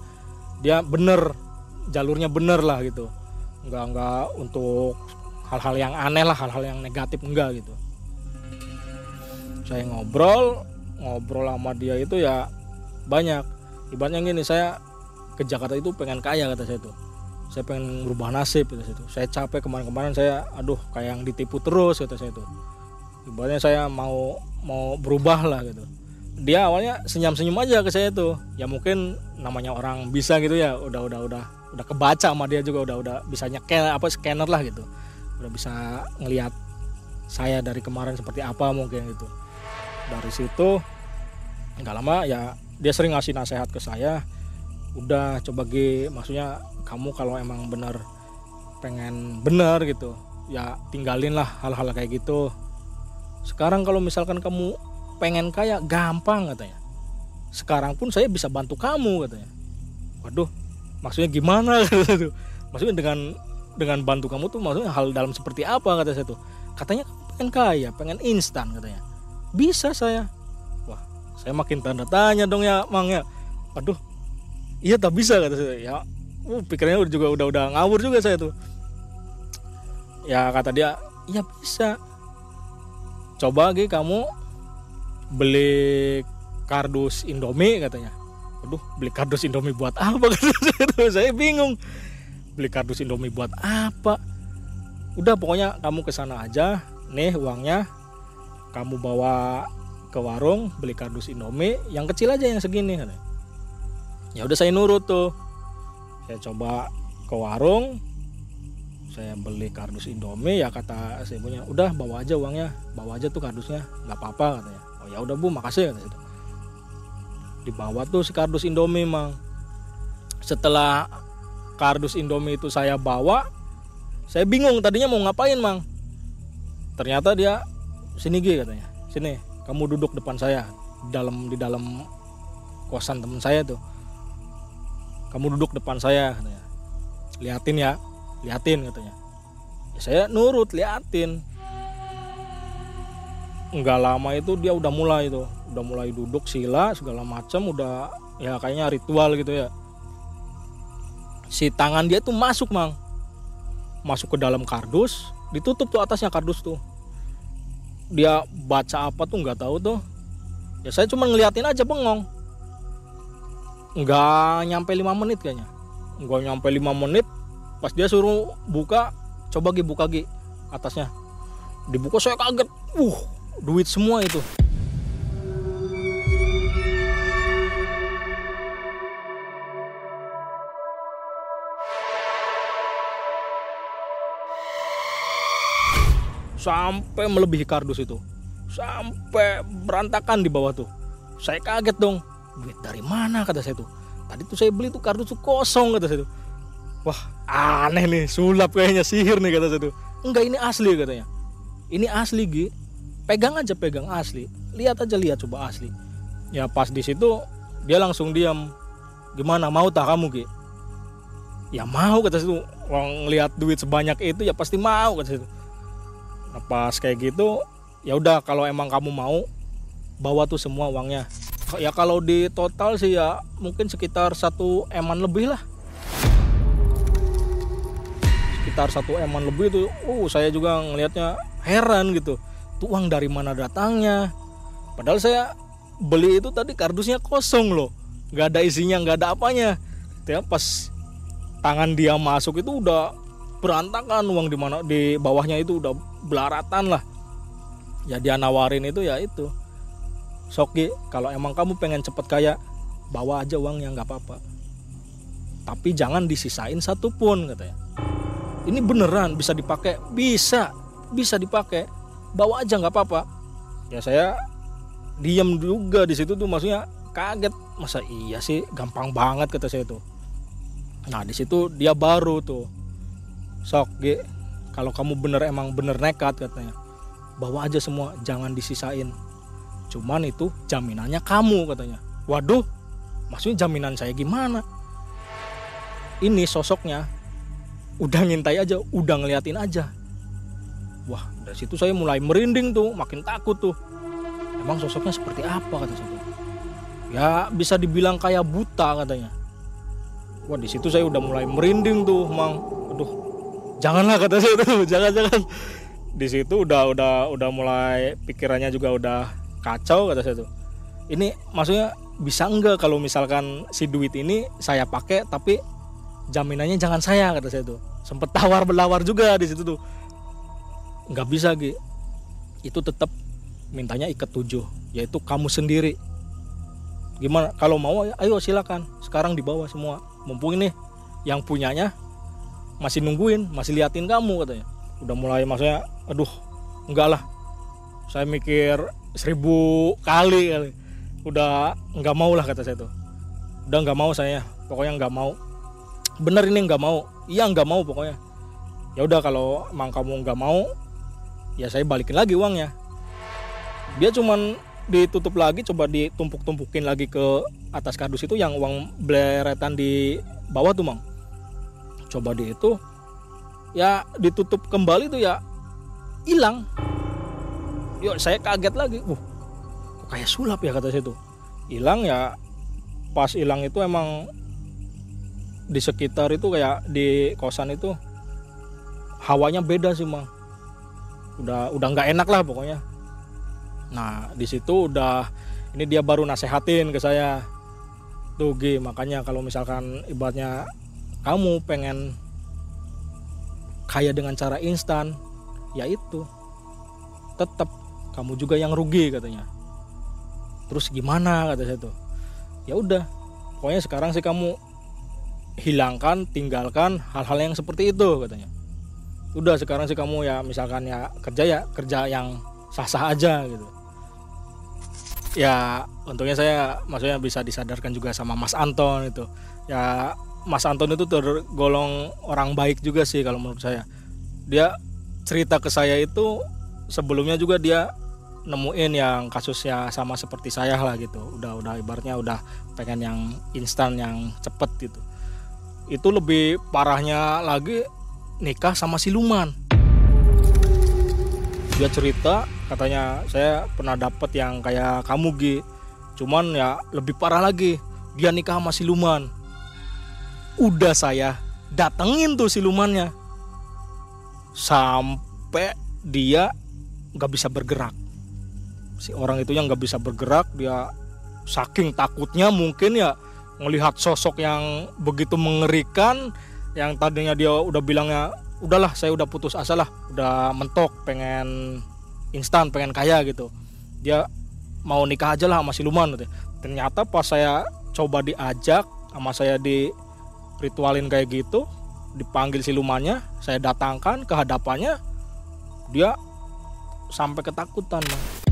dia 0.58 0.82
bener 0.82 1.32
jalurnya 1.94 2.26
bener 2.26 2.66
lah 2.66 2.82
gitu. 2.82 3.06
Nggak 3.62 3.84
nggak 3.94 4.24
untuk 4.42 4.98
hal-hal 5.48 5.74
yang 5.78 5.94
aneh 5.94 6.26
lah 6.26 6.36
hal-hal 6.36 6.60
yang 6.60 6.82
negatif 6.82 7.22
enggak 7.24 7.62
gitu 7.62 7.87
saya 9.68 9.84
ngobrol 9.84 10.64
ngobrol 10.96 11.44
sama 11.44 11.76
dia 11.76 11.94
itu 12.00 12.16
ya 12.16 12.48
banyak. 13.04 13.44
Ibaratnya 13.92 14.20
gini 14.20 14.44
saya 14.44 14.80
ke 15.36 15.44
Jakarta 15.44 15.76
itu 15.76 15.92
pengen 15.94 16.20
kaya 16.24 16.48
kata 16.52 16.64
saya 16.66 16.80
tuh 16.80 16.92
saya 17.48 17.64
pengen 17.64 18.04
merubah 18.04 18.28
nasib 18.28 18.68
kata 18.68 18.84
saya 18.84 18.96
tuh 18.98 19.08
saya 19.08 19.26
capek 19.30 19.64
kemarin-kemarin 19.64 20.12
saya 20.12 20.44
aduh 20.52 20.76
kayak 20.92 21.16
yang 21.16 21.20
ditipu 21.24 21.62
terus 21.62 22.02
kata 22.02 22.20
saya 22.20 22.34
tuh 22.34 22.44
ibaratnya 23.24 23.60
saya 23.62 23.80
mau 23.86 24.40
mau 24.64 24.98
berubah 24.98 25.44
lah 25.46 25.62
gitu. 25.62 25.84
Dia 26.38 26.70
awalnya 26.70 27.02
senyum-senyum 27.02 27.56
aja 27.62 27.82
ke 27.82 27.90
saya 27.90 28.10
tuh 28.14 28.38
ya 28.58 28.66
mungkin 28.66 29.16
namanya 29.38 29.74
orang 29.74 30.10
bisa 30.10 30.38
gitu 30.42 30.54
ya 30.58 30.74
udah 30.76 31.06
udah 31.06 31.20
udah 31.26 31.44
udah 31.76 31.84
kebaca 31.84 32.30
sama 32.32 32.48
dia 32.48 32.64
juga 32.64 32.84
udah 32.84 32.96
udah 33.00 33.16
bisa 33.30 33.46
nyekel 33.46 33.88
apa 33.88 34.06
scanner 34.10 34.46
lah 34.46 34.60
gitu. 34.62 34.82
Udah 35.38 35.50
bisa 35.50 35.72
ngelihat 36.18 36.50
saya 37.28 37.60
dari 37.60 37.84
kemarin 37.84 38.16
seperti 38.16 38.40
apa 38.40 38.72
mungkin 38.72 39.04
gitu 39.12 39.28
dari 40.08 40.32
situ 40.32 40.80
nggak 41.78 41.94
lama 41.94 42.26
ya 42.26 42.58
dia 42.78 42.92
sering 42.94 43.14
ngasih 43.14 43.34
nasihat 43.34 43.68
ke 43.70 43.78
saya 43.78 44.22
udah 44.98 45.38
coba 45.44 45.62
G 45.68 46.08
maksudnya 46.10 46.58
kamu 46.82 47.12
kalau 47.14 47.38
emang 47.38 47.68
bener 47.70 48.00
pengen 48.80 49.42
bener 49.42 49.82
gitu 49.84 50.14
ya 50.48 50.80
tinggalin 50.88 51.36
lah 51.36 51.60
hal-hal 51.60 51.92
kayak 51.92 52.22
gitu. 52.22 52.48
Sekarang 53.44 53.84
kalau 53.84 54.00
misalkan 54.00 54.40
kamu 54.40 54.74
pengen 55.20 55.52
kaya 55.52 55.78
gampang 55.84 56.48
katanya. 56.54 56.78
Sekarang 57.52 57.92
pun 57.94 58.08
saya 58.08 58.26
bisa 58.32 58.48
bantu 58.48 58.74
kamu 58.74 59.28
katanya. 59.28 59.48
Waduh 60.24 60.48
maksudnya 61.04 61.28
gimana? 61.28 61.84
Gitu 61.84 62.32
maksudnya 62.72 62.96
dengan 62.96 63.36
dengan 63.78 64.02
bantu 64.02 64.26
kamu 64.26 64.50
tuh 64.50 64.58
maksudnya 64.58 64.90
hal 64.90 65.12
dalam 65.12 65.30
seperti 65.36 65.62
apa 65.68 66.00
kata 66.00 66.16
saya 66.16 66.26
tuh? 66.26 66.40
Katanya 66.74 67.04
pengen 67.36 67.48
kaya 67.52 67.88
pengen 67.94 68.18
instan 68.24 68.74
katanya 68.74 69.07
bisa 69.52 69.92
saya. 69.96 70.28
Wah 70.84 71.00
saya 71.38 71.52
makin 71.56 71.80
tanda 71.80 72.04
tanya 72.08 72.44
dong 72.44 72.64
ya 72.64 72.84
mang 72.88 73.08
ya. 73.08 73.24
Waduh 73.76 73.96
iya 74.80 74.96
tak 74.96 75.14
bisa 75.14 75.38
kata 75.38 75.56
saya. 75.56 75.76
Ya 75.78 75.94
uh, 76.48 76.62
pikirannya 76.64 77.06
juga 77.08 77.32
udah 77.32 77.46
udah 77.48 77.64
ngawur 77.76 78.00
juga 78.00 78.18
saya 78.24 78.40
tuh. 78.40 78.52
Ya 80.28 80.48
kata 80.52 80.72
dia 80.72 80.96
iya 81.28 81.44
bisa. 81.44 81.96
Coba 83.38 83.70
lagi 83.70 83.86
kamu 83.86 84.26
beli 85.30 86.24
kardus 86.66 87.22
Indomie 87.24 87.78
katanya. 87.78 88.10
Aduh 88.66 88.82
beli 88.98 89.12
kardus 89.14 89.46
Indomie 89.46 89.76
buat 89.76 89.94
apa? 89.94 90.26
Kata 90.82 91.06
saya 91.14 91.30
bingung. 91.30 91.78
Beli 92.58 92.66
kardus 92.66 92.98
Indomie 92.98 93.30
buat 93.30 93.54
apa? 93.62 94.18
Udah 95.14 95.38
pokoknya 95.38 95.78
kamu 95.78 96.02
ke 96.02 96.10
sana 96.10 96.42
aja 96.42 96.82
nih 97.14 97.38
uangnya 97.38 97.86
kamu 98.78 98.94
bawa 99.02 99.66
ke 100.14 100.22
warung 100.22 100.70
beli 100.78 100.94
kardus 100.94 101.26
Indomie 101.26 101.74
yang 101.90 102.06
kecil 102.06 102.30
aja 102.30 102.46
yang 102.46 102.62
segini 102.62 102.94
ya 104.38 104.46
udah 104.46 104.56
saya 104.56 104.70
nurut 104.70 105.02
tuh. 105.02 105.34
Saya 106.28 106.38
coba 106.38 106.92
ke 107.26 107.34
warung 107.34 107.98
saya 109.10 109.34
beli 109.34 109.72
kardus 109.74 110.06
Indomie 110.06 110.62
ya 110.62 110.70
kata 110.70 111.26
saya 111.26 111.42
punya 111.42 111.66
udah 111.66 111.90
bawa 111.90 112.22
aja 112.22 112.38
uangnya 112.38 112.70
bawa 112.94 113.18
aja 113.18 113.26
tuh 113.26 113.42
kardusnya 113.42 113.82
nggak 114.06 114.18
apa-apa 114.20 114.62
katanya. 114.62 114.82
Oh 115.02 115.08
ya 115.10 115.18
udah 115.24 115.34
bu 115.34 115.50
makasih 115.50 115.90
kata 115.90 116.00
situ 116.04 116.18
dibawa 117.66 118.06
tuh 118.08 118.22
si 118.22 118.30
kardus 118.30 118.64
Indomie 118.64 119.08
mang. 119.08 119.34
Setelah 120.38 121.10
kardus 121.76 122.14
Indomie 122.14 122.56
itu 122.56 122.70
saya 122.70 122.94
bawa 122.94 123.48
saya 124.28 124.44
bingung 124.44 124.78
tadinya 124.84 125.08
mau 125.08 125.20
ngapain 125.24 125.58
mang. 125.58 125.82
Ternyata 126.94 127.34
dia 127.34 127.64
sini 128.18 128.42
G 128.42 128.60
katanya. 128.60 128.86
Sini 129.08 129.38
kamu 129.64 129.96
duduk 129.96 130.12
depan 130.18 130.36
saya. 130.36 130.66
Dalam 131.14 131.46
di 131.46 131.54
dalam 131.54 132.02
kosan 132.90 133.22
teman 133.22 133.38
saya 133.38 133.62
tuh. 133.62 133.78
Kamu 135.30 135.54
duduk 135.54 135.72
depan 135.72 136.02
saya 136.02 136.34
katanya. 136.34 136.62
Liatin 137.38 137.76
ya 137.78 137.90
liatin 138.42 138.86
katanya. 138.90 139.14
Ya, 139.94 140.00
saya 140.02 140.22
nurut 140.26 140.74
liatin. 140.74 141.42
Nggak 143.68 143.98
lama 144.00 144.30
itu 144.34 144.56
dia 144.58 144.74
udah 144.74 144.90
mulai 144.90 145.30
tuh. 145.30 145.46
Udah 145.70 145.84
mulai 145.84 146.08
duduk 146.10 146.48
sila 146.50 146.96
segala 146.96 147.22
macam 147.22 147.70
udah 147.70 148.10
ya 148.42 148.58
kayaknya 148.58 148.90
ritual 148.90 149.36
gitu 149.38 149.52
ya. 149.54 149.68
Si 151.48 151.70
tangan 151.72 152.08
dia 152.08 152.18
tuh 152.18 152.34
masuk 152.34 152.72
mang. 152.74 152.96
Masuk 154.02 154.34
ke 154.34 154.38
dalam 154.40 154.64
kardus 154.64 155.30
ditutup 155.52 155.88
tuh 155.88 156.00
atasnya 156.04 156.28
kardus 156.28 156.60
tuh 156.60 156.76
dia 158.08 158.44
baca 158.68 159.12
apa 159.12 159.22
tuh 159.28 159.38
nggak 159.44 159.60
tahu 159.60 159.76
tuh. 159.80 159.98
Ya 160.82 160.90
saya 160.92 161.06
cuma 161.08 161.28
ngeliatin 161.28 161.64
aja 161.64 161.84
bengong. 161.84 162.24
Nggak 163.96 164.68
nyampe 164.68 164.92
lima 164.96 165.12
menit 165.16 165.38
kayaknya. 165.40 165.66
Nggak 166.20 166.40
nyampe 166.44 166.68
lima 166.72 166.92
menit 166.92 167.24
pas 167.78 167.94
dia 167.94 168.10
suruh 168.10 168.58
buka 168.66 169.14
coba 169.54 169.70
gi 169.70 169.82
buka 169.86 170.04
gi 170.10 170.22
atasnya. 170.74 171.08
Dibuka 171.88 172.20
saya 172.20 172.36
kaget. 172.36 172.68
Uh 172.98 173.38
duit 173.62 173.90
semua 173.90 174.22
itu 174.22 174.38
sampai 186.68 187.24
melebihi 187.24 187.64
kardus 187.64 188.04
itu. 188.04 188.20
Sampai 188.68 189.64
berantakan 189.88 190.44
di 190.44 190.52
bawah 190.52 190.76
tuh. 190.76 190.88
Saya 191.40 191.56
kaget 191.64 191.96
dong. 191.96 192.20
Duit 192.60 192.76
dari 192.84 193.00
mana 193.00 193.48
kata 193.48 193.64
saya 193.64 193.72
tuh. 193.72 193.88
Tadi 194.28 194.44
tuh 194.44 194.56
saya 194.60 194.68
beli 194.68 194.92
tuh 194.92 195.00
kardus 195.00 195.32
tuh 195.32 195.40
kosong 195.40 195.96
kata 195.96 196.06
saya 196.12 196.20
tuh. 196.28 196.30
Wah 197.08 197.20
aneh 197.48 198.04
nih 198.04 198.24
sulap 198.28 198.76
kayaknya 198.76 199.00
sihir 199.00 199.40
nih 199.40 199.56
kata 199.56 199.66
saya 199.72 199.80
tuh. 199.88 199.94
Enggak 200.20 200.44
ini 200.44 200.58
asli 200.60 200.92
katanya. 200.92 201.24
Ini 201.88 202.06
asli 202.12 202.44
Gi. 202.44 202.66
Pegang 203.24 203.56
aja 203.56 203.72
pegang 203.72 204.12
asli. 204.12 204.44
Lihat 204.76 205.00
aja 205.00 205.16
lihat 205.16 205.40
coba 205.40 205.72
asli. 205.72 205.88
Ya 206.52 206.68
pas 206.68 206.92
di 206.92 207.00
situ 207.00 207.40
dia 207.88 207.96
langsung 207.96 208.36
diam. 208.36 208.68
Gimana 209.40 209.72
mau 209.72 209.88
tak 209.88 210.04
kamu 210.04 210.26
Gi? 210.28 210.44
Ya 211.72 211.88
mau 211.88 212.20
kata 212.20 212.36
situ 212.44 212.60
orang 212.92 213.32
lihat 213.32 213.56
duit 213.56 213.80
sebanyak 213.80 214.20
itu 214.20 214.44
ya 214.44 214.52
pasti 214.52 214.76
mau 214.76 215.16
kata 215.16 215.40
situ 215.40 215.46
Nah, 216.52 216.90
kayak 216.92 217.32
gitu 217.32 217.60
ya 218.06 218.16
udah 218.16 218.40
kalau 218.40 218.64
emang 218.64 218.88
kamu 218.88 219.10
mau 219.12 219.44
bawa 220.18 220.48
tuh 220.48 220.58
semua 220.58 220.90
uangnya. 220.90 221.28
Ya 221.76 221.92
kalau 221.92 222.18
di 222.24 222.48
total 222.48 222.96
sih 222.96 223.12
ya 223.12 223.44
mungkin 223.60 223.92
sekitar 223.92 224.32
satu 224.32 224.88
eman 224.88 225.20
lebih 225.20 225.52
lah. 225.52 225.60
Sekitar 228.64 228.88
satu 228.88 229.20
eman 229.20 229.44
lebih 229.44 229.68
itu 229.68 229.82
uh 230.08 230.24
saya 230.32 230.48
juga 230.48 230.80
ngelihatnya 230.80 231.36
heran 231.62 232.16
gitu. 232.16 232.40
Tuh 232.80 232.88
uang 232.88 233.12
dari 233.12 233.28
mana 233.28 233.52
datangnya? 233.52 234.32
Padahal 234.96 235.20
saya 235.20 235.52
beli 236.00 236.40
itu 236.40 236.48
tadi 236.48 236.72
kardusnya 236.72 237.20
kosong 237.20 237.74
loh. 237.74 237.92
Nggak 238.32 238.56
ada 238.56 238.60
isinya 238.64 238.96
nggak 239.04 239.20
ada 239.20 239.36
apanya. 239.36 239.76
Ya 240.24 240.40
pas 240.40 240.88
tangan 241.60 241.92
dia 241.92 242.16
masuk 242.16 242.64
itu 242.64 242.80
udah 242.80 243.12
berantakan 243.58 244.24
uang 244.30 244.46
di 244.50 244.56
mana 244.58 244.82
di 244.86 245.18
bawahnya 245.18 245.58
itu 245.58 245.82
udah 245.82 245.92
belaratan 246.26 246.94
lah. 246.94 247.02
Ya 248.08 248.22
dia 248.22 248.38
nawarin 248.38 248.86
itu 248.86 249.04
ya 249.04 249.18
itu. 249.20 249.50
Soki 250.48 250.88
kalau 251.12 251.28
emang 251.28 251.52
kamu 251.52 251.76
pengen 251.76 252.00
cepet 252.00 252.24
kaya 252.24 252.52
bawa 253.12 253.44
aja 253.44 253.60
uangnya 253.60 253.92
nggak 253.92 254.08
apa-apa. 254.08 254.36
Tapi 255.68 255.92
jangan 255.92 256.24
disisain 256.24 256.80
satupun 256.80 257.52
katanya. 257.52 257.76
Ini 258.64 258.80
beneran 258.80 259.36
bisa 259.36 259.52
dipakai? 259.52 260.00
Bisa 260.16 260.72
bisa 261.12 261.36
dipakai. 261.36 261.84
Bawa 262.32 262.64
aja 262.64 262.80
nggak 262.80 262.94
apa-apa. 262.94 263.20
Ya 263.92 264.00
saya 264.00 264.36
diem 265.20 265.60
juga 265.60 266.08
di 266.08 266.16
situ 266.16 266.32
tuh 266.32 266.48
maksudnya 266.48 266.88
kaget. 267.12 267.52
Masa 267.76 268.00
iya 268.08 268.40
sih 268.40 268.64
gampang 268.72 269.12
banget 269.12 269.52
kata 269.52 269.68
saya 269.68 269.84
tuh. 269.84 270.00
Nah 271.12 271.24
di 271.24 271.36
situ 271.36 271.68
dia 271.72 271.92
baru 271.92 272.40
tuh 272.40 272.64
sok 273.68 273.92
G 274.00 274.24
kalau 274.72 274.88
kamu 274.96 275.20
bener 275.20 275.44
emang 275.44 275.76
bener 275.76 276.00
nekat 276.00 276.40
katanya. 276.40 276.72
Bawa 277.36 277.68
aja 277.68 277.76
semua 277.76 278.16
jangan 278.24 278.56
disisain. 278.56 279.12
Cuman 279.92 280.24
itu 280.24 280.48
jaminannya 280.72 281.20
kamu 281.20 281.68
katanya. 281.68 282.00
Waduh 282.24 282.64
maksudnya 283.28 283.68
jaminan 283.68 283.92
saya 283.92 284.16
gimana? 284.16 284.64
Ini 286.24 286.48
sosoknya 286.48 287.04
udah 288.00 288.22
ngintai 288.24 288.56
aja 288.56 288.80
udah 288.80 289.16
ngeliatin 289.20 289.60
aja. 289.60 289.92
Wah 291.04 291.28
dari 291.44 291.56
situ 291.60 291.76
saya 291.76 291.92
mulai 291.92 292.24
merinding 292.24 292.72
tuh 292.72 292.96
makin 292.96 293.20
takut 293.20 293.60
tuh. 293.60 293.76
Emang 294.64 294.80
sosoknya 294.80 295.12
seperti 295.12 295.44
apa 295.44 295.84
kata 295.84 295.92
saya. 295.92 296.20
Ya 297.12 297.28
bisa 297.52 297.76
dibilang 297.76 298.16
kayak 298.16 298.48
buta 298.48 299.04
katanya. 299.04 299.28
Wah 300.48 300.56
di 300.56 300.64
situ 300.64 300.88
saya 300.88 301.04
udah 301.04 301.20
mulai 301.20 301.44
merinding 301.44 302.08
tuh 302.08 302.24
mang. 302.32 302.56
Aduh 302.96 303.27
janganlah 303.78 304.16
kata 304.18 304.36
saya. 304.38 304.54
Tuh 304.60 304.84
jangan 304.92 305.10
jangan. 305.14 305.40
Di 306.18 306.26
situ 306.26 306.54
udah 306.66 306.90
udah 306.90 307.12
udah 307.30 307.48
mulai 307.54 308.18
pikirannya 308.26 308.74
juga 308.74 308.94
udah 308.94 309.20
kacau 309.62 310.10
kata 310.10 310.20
saya 310.22 310.44
tuh. 310.44 310.48
Ini 311.08 311.32
maksudnya 311.54 311.96
bisa 312.18 312.50
enggak 312.50 312.82
kalau 312.82 312.98
misalkan 312.98 313.64
si 313.70 313.86
duit 313.86 314.12
ini 314.18 314.44
saya 314.58 314.82
pakai 314.84 315.24
tapi 315.30 315.62
jaminannya 316.34 316.76
jangan 316.76 317.00
saya 317.00 317.32
kata 317.38 317.48
saya 317.48 317.62
tuh. 317.64 317.80
Sempet 318.02 318.32
tawar 318.34 318.66
belawar 318.66 319.06
juga 319.06 319.38
di 319.38 319.46
situ 319.46 319.62
tuh. 319.62 319.78
Nggak 321.08 321.26
bisa 321.30 321.54
gitu 321.56 321.78
itu 322.66 322.78
tetap 322.82 323.10
mintanya 323.70 324.10
ikat 324.10 324.30
tujuh 324.32 324.66
yaitu 324.96 325.18
kamu 325.22 325.46
sendiri. 325.46 325.94
Gimana? 327.18 327.50
Kalau 327.58 327.78
mau 327.78 328.06
ayo 328.06 328.38
silakan. 328.38 328.86
Sekarang 329.02 329.34
dibawa 329.34 329.66
semua. 329.66 330.02
Mumpung 330.26 330.54
ini 330.54 330.70
yang 331.26 331.42
punyanya 331.42 331.94
masih 332.78 333.02
nungguin 333.02 333.50
masih 333.50 333.74
liatin 333.74 334.06
kamu 334.06 334.46
katanya. 334.46 334.66
Udah 335.02 335.14
mulai 335.14 335.42
maksudnya 335.46 335.86
aduh 336.06 336.30
enggak 336.86 337.18
lah. 337.18 337.22
Saya 338.08 338.24
mikir 338.24 338.78
seribu 339.14 339.94
kali 340.02 340.54
kali. 340.54 340.70
Udah 341.26 341.74
nggak 341.92 342.16
mau 342.16 342.32
lah 342.32 342.46
kata 342.46 342.62
saya 342.62 342.78
tuh. 342.78 342.90
Udah 343.68 343.78
nggak 343.84 343.98
mau 343.98 344.10
saya 344.14 344.46
pokoknya 344.70 344.96
nggak 344.96 345.12
mau. 345.12 345.34
Bener 346.22 346.46
ini 346.46 346.64
nggak 346.66 346.80
mau. 346.80 347.06
Iya 347.28 347.50
nggak 347.50 347.66
mau 347.68 347.82
pokoknya. 347.82 348.16
Ya 348.96 349.06
udah 349.06 349.20
kalau 349.22 349.68
emang 349.70 349.94
kamu 349.94 350.26
nggak 350.26 350.38
mau 350.38 350.66
ya 351.58 351.66
saya 351.66 351.82
balikin 351.82 352.14
lagi 352.14 352.38
uangnya. 352.38 352.70
Dia 353.98 354.14
cuman 354.14 354.54
ditutup 354.88 355.36
lagi 355.36 355.60
coba 355.66 355.84
ditumpuk-tumpukin 355.84 356.86
lagi 356.86 357.04
ke 357.04 357.44
atas 357.76 357.98
kardus 358.00 358.24
itu 358.24 358.40
yang 358.40 358.56
uang 358.56 358.88
beleretan 359.04 359.76
di 359.76 360.16
bawah 360.48 360.72
tuh 360.72 360.88
mang 360.88 361.07
coba 362.08 362.32
di 362.32 362.52
itu 362.52 362.80
ya 363.76 364.04
ditutup 364.16 364.64
kembali 364.72 365.12
tuh 365.12 365.20
ya 365.20 365.40
hilang. 366.24 366.64
Yuk 368.04 368.16
saya 368.20 368.40
kaget 368.40 368.74
lagi. 368.76 368.98
Uh 369.04 369.18
kok 370.08 370.16
kayak 370.16 370.28
sulap 370.28 370.60
ya 370.64 370.72
kata 370.72 370.88
saya 370.88 371.04
tuh. 371.04 371.18
Hilang 371.68 372.04
ya 372.08 372.32
pas 373.12 373.28
hilang 373.36 373.60
itu 373.60 373.80
emang 373.84 374.28
di 375.68 375.80
sekitar 375.84 376.32
itu 376.32 376.48
kayak 376.48 376.88
di 376.88 377.36
kosan 377.36 377.76
itu 377.76 377.92
hawanya 379.20 379.60
beda 379.60 379.92
sih 379.92 380.08
mang. 380.08 380.24
Udah 381.36 381.68
udah 381.76 381.88
nggak 381.92 382.08
enak 382.16 382.28
lah 382.28 382.40
pokoknya. 382.40 382.80
Nah 383.92 384.32
di 384.32 384.48
situ 384.48 384.88
udah 384.88 385.28
ini 385.76 385.84
dia 385.84 386.00
baru 386.00 386.24
nasehatin 386.24 386.88
ke 386.88 386.98
saya. 387.00 387.44
Tuh 388.38 388.54
G 388.54 388.78
makanya 388.78 389.26
kalau 389.26 389.42
misalkan 389.42 390.06
ibaratnya 390.06 390.62
kamu 391.22 391.62
pengen 391.66 392.14
kaya 393.88 394.12
dengan 394.12 394.36
cara 394.36 394.60
instan 394.60 395.16
ya 395.72 395.88
itu. 395.88 396.22
Tetap 397.40 397.70
kamu 398.12 398.34
juga 398.34 398.58
yang 398.58 398.74
rugi 398.74 399.14
katanya. 399.14 399.46
Terus 400.68 400.92
gimana 400.92 401.48
kata 401.54 401.62
saya 401.64 401.78
tuh. 401.80 401.94
Ya 402.68 402.76
udah 402.76 403.08
pokoknya 403.58 403.80
sekarang 403.80 404.10
sih 404.12 404.20
kamu 404.20 404.58
hilangkan 405.58 406.28
tinggalkan 406.30 407.02
hal-hal 407.10 407.38
yang 407.40 407.54
seperti 407.56 407.90
itu 407.90 408.08
katanya. 408.22 408.46
Udah 409.32 409.56
sekarang 409.56 409.88
sih 409.88 409.96
kamu 409.96 410.26
ya 410.28 410.44
misalkan 410.44 410.84
ya 410.84 411.08
kerja 411.24 411.42
ya 411.44 411.58
kerja 411.72 412.06
yang 412.06 412.38
sah-sah 412.74 413.16
aja 413.16 413.48
gitu. 413.48 413.66
Ya 415.36 415.86
untungnya 416.04 416.34
saya 416.34 416.82
maksudnya 416.90 417.16
bisa 417.22 417.40
disadarkan 417.40 417.94
juga 417.94 418.12
sama 418.12 418.36
Mas 418.36 418.52
Anton 418.52 419.08
itu. 419.08 419.24
Ya 419.68 420.12
Mas 420.44 420.64
Anton 420.68 420.94
itu 420.94 421.04
tergolong 421.08 422.12
orang 422.24 422.54
baik 422.54 422.84
juga 422.84 423.02
sih 423.02 423.24
kalau 423.26 423.40
menurut 423.40 423.62
saya. 423.62 423.82
Dia 424.48 424.76
cerita 425.26 425.60
ke 425.60 425.68
saya 425.68 425.98
itu 426.00 426.40
sebelumnya 426.88 427.36
juga 427.36 427.60
dia 427.60 427.92
nemuin 428.48 428.92
yang 428.96 429.20
kasusnya 429.28 429.92
sama 429.92 430.16
seperti 430.16 430.48
saya 430.48 430.78
lah 430.78 430.94
gitu. 430.96 431.40
Udah 431.40 431.58
udah 431.58 431.74
ibaratnya 431.80 432.16
udah 432.16 432.38
pengen 432.78 433.00
yang 433.04 433.18
instan 433.52 433.98
yang 433.98 434.32
cepet 434.40 434.88
gitu. 434.88 435.00
Itu 435.88 436.12
lebih 436.12 436.60
parahnya 436.72 437.44
lagi 437.44 437.84
nikah 438.38 438.72
sama 438.76 438.96
siluman 439.00 439.68
dia 441.78 441.86
cerita 441.86 442.42
katanya 442.66 443.22
saya 443.30 443.70
pernah 443.78 443.94
dapet 443.94 444.34
yang 444.34 444.58
kayak 444.58 445.06
kamu 445.06 445.30
Gi. 445.38 445.56
Cuman 446.18 446.50
ya 446.50 446.82
lebih 446.90 447.14
parah 447.14 447.38
lagi 447.38 447.78
dia 448.18 448.34
nikah 448.34 448.58
sama 448.58 448.74
siluman 448.74 449.30
udah 450.58 450.92
saya 450.92 451.38
datengin 451.72 452.34
tuh 452.34 452.50
silumannya. 452.50 453.14
Sampai 454.52 455.72
dia 456.02 456.50
nggak 457.14 457.30
bisa 457.30 457.46
bergerak. 457.46 457.94
Si 458.98 459.14
orang 459.14 459.38
itu 459.38 459.54
yang 459.54 459.70
nggak 459.70 459.78
bisa 459.78 459.96
bergerak 459.96 460.50
dia 460.58 460.90
saking 461.46 461.94
takutnya 461.94 462.50
mungkin 462.50 462.98
ya 462.98 463.14
melihat 463.62 463.96
sosok 463.96 464.42
yang 464.42 464.90
begitu 465.00 465.34
mengerikan 465.38 466.30
yang 466.76 466.94
tadinya 466.94 467.32
dia 467.32 467.50
udah 467.50 467.82
bilangnya 467.82 468.34
udahlah 468.58 468.92
saya 468.94 469.14
udah 469.14 469.26
putus 469.26 469.54
asa 469.54 469.78
lah 469.78 469.88
udah 470.10 470.50
mentok 470.52 470.90
pengen 471.06 471.80
instan 472.34 472.74
pengen 472.74 472.90
kaya 472.90 473.22
gitu. 473.22 473.48
Dia 474.02 474.26
mau 474.86 475.02
nikah 475.06 475.34
aja 475.34 475.46
lah 475.50 475.62
sama 475.62 475.72
siluman 475.74 476.14
gitu. 476.14 476.26
ternyata 476.58 477.06
pas 477.06 477.22
saya 477.22 477.62
coba 477.94 478.18
diajak 478.18 478.82
sama 479.14 479.30
saya 479.30 479.62
di 479.62 479.90
ritualin 480.58 481.06
kayak 481.06 481.30
gitu 481.30 481.66
dipanggil 482.18 482.62
silumannya 482.62 483.22
saya 483.38 483.62
datangkan 483.62 484.26
ke 484.26 484.34
hadapannya 484.34 484.98
dia 485.94 486.12
sampai 487.08 487.40
ketakutan 487.40 488.02
man. 488.04 488.48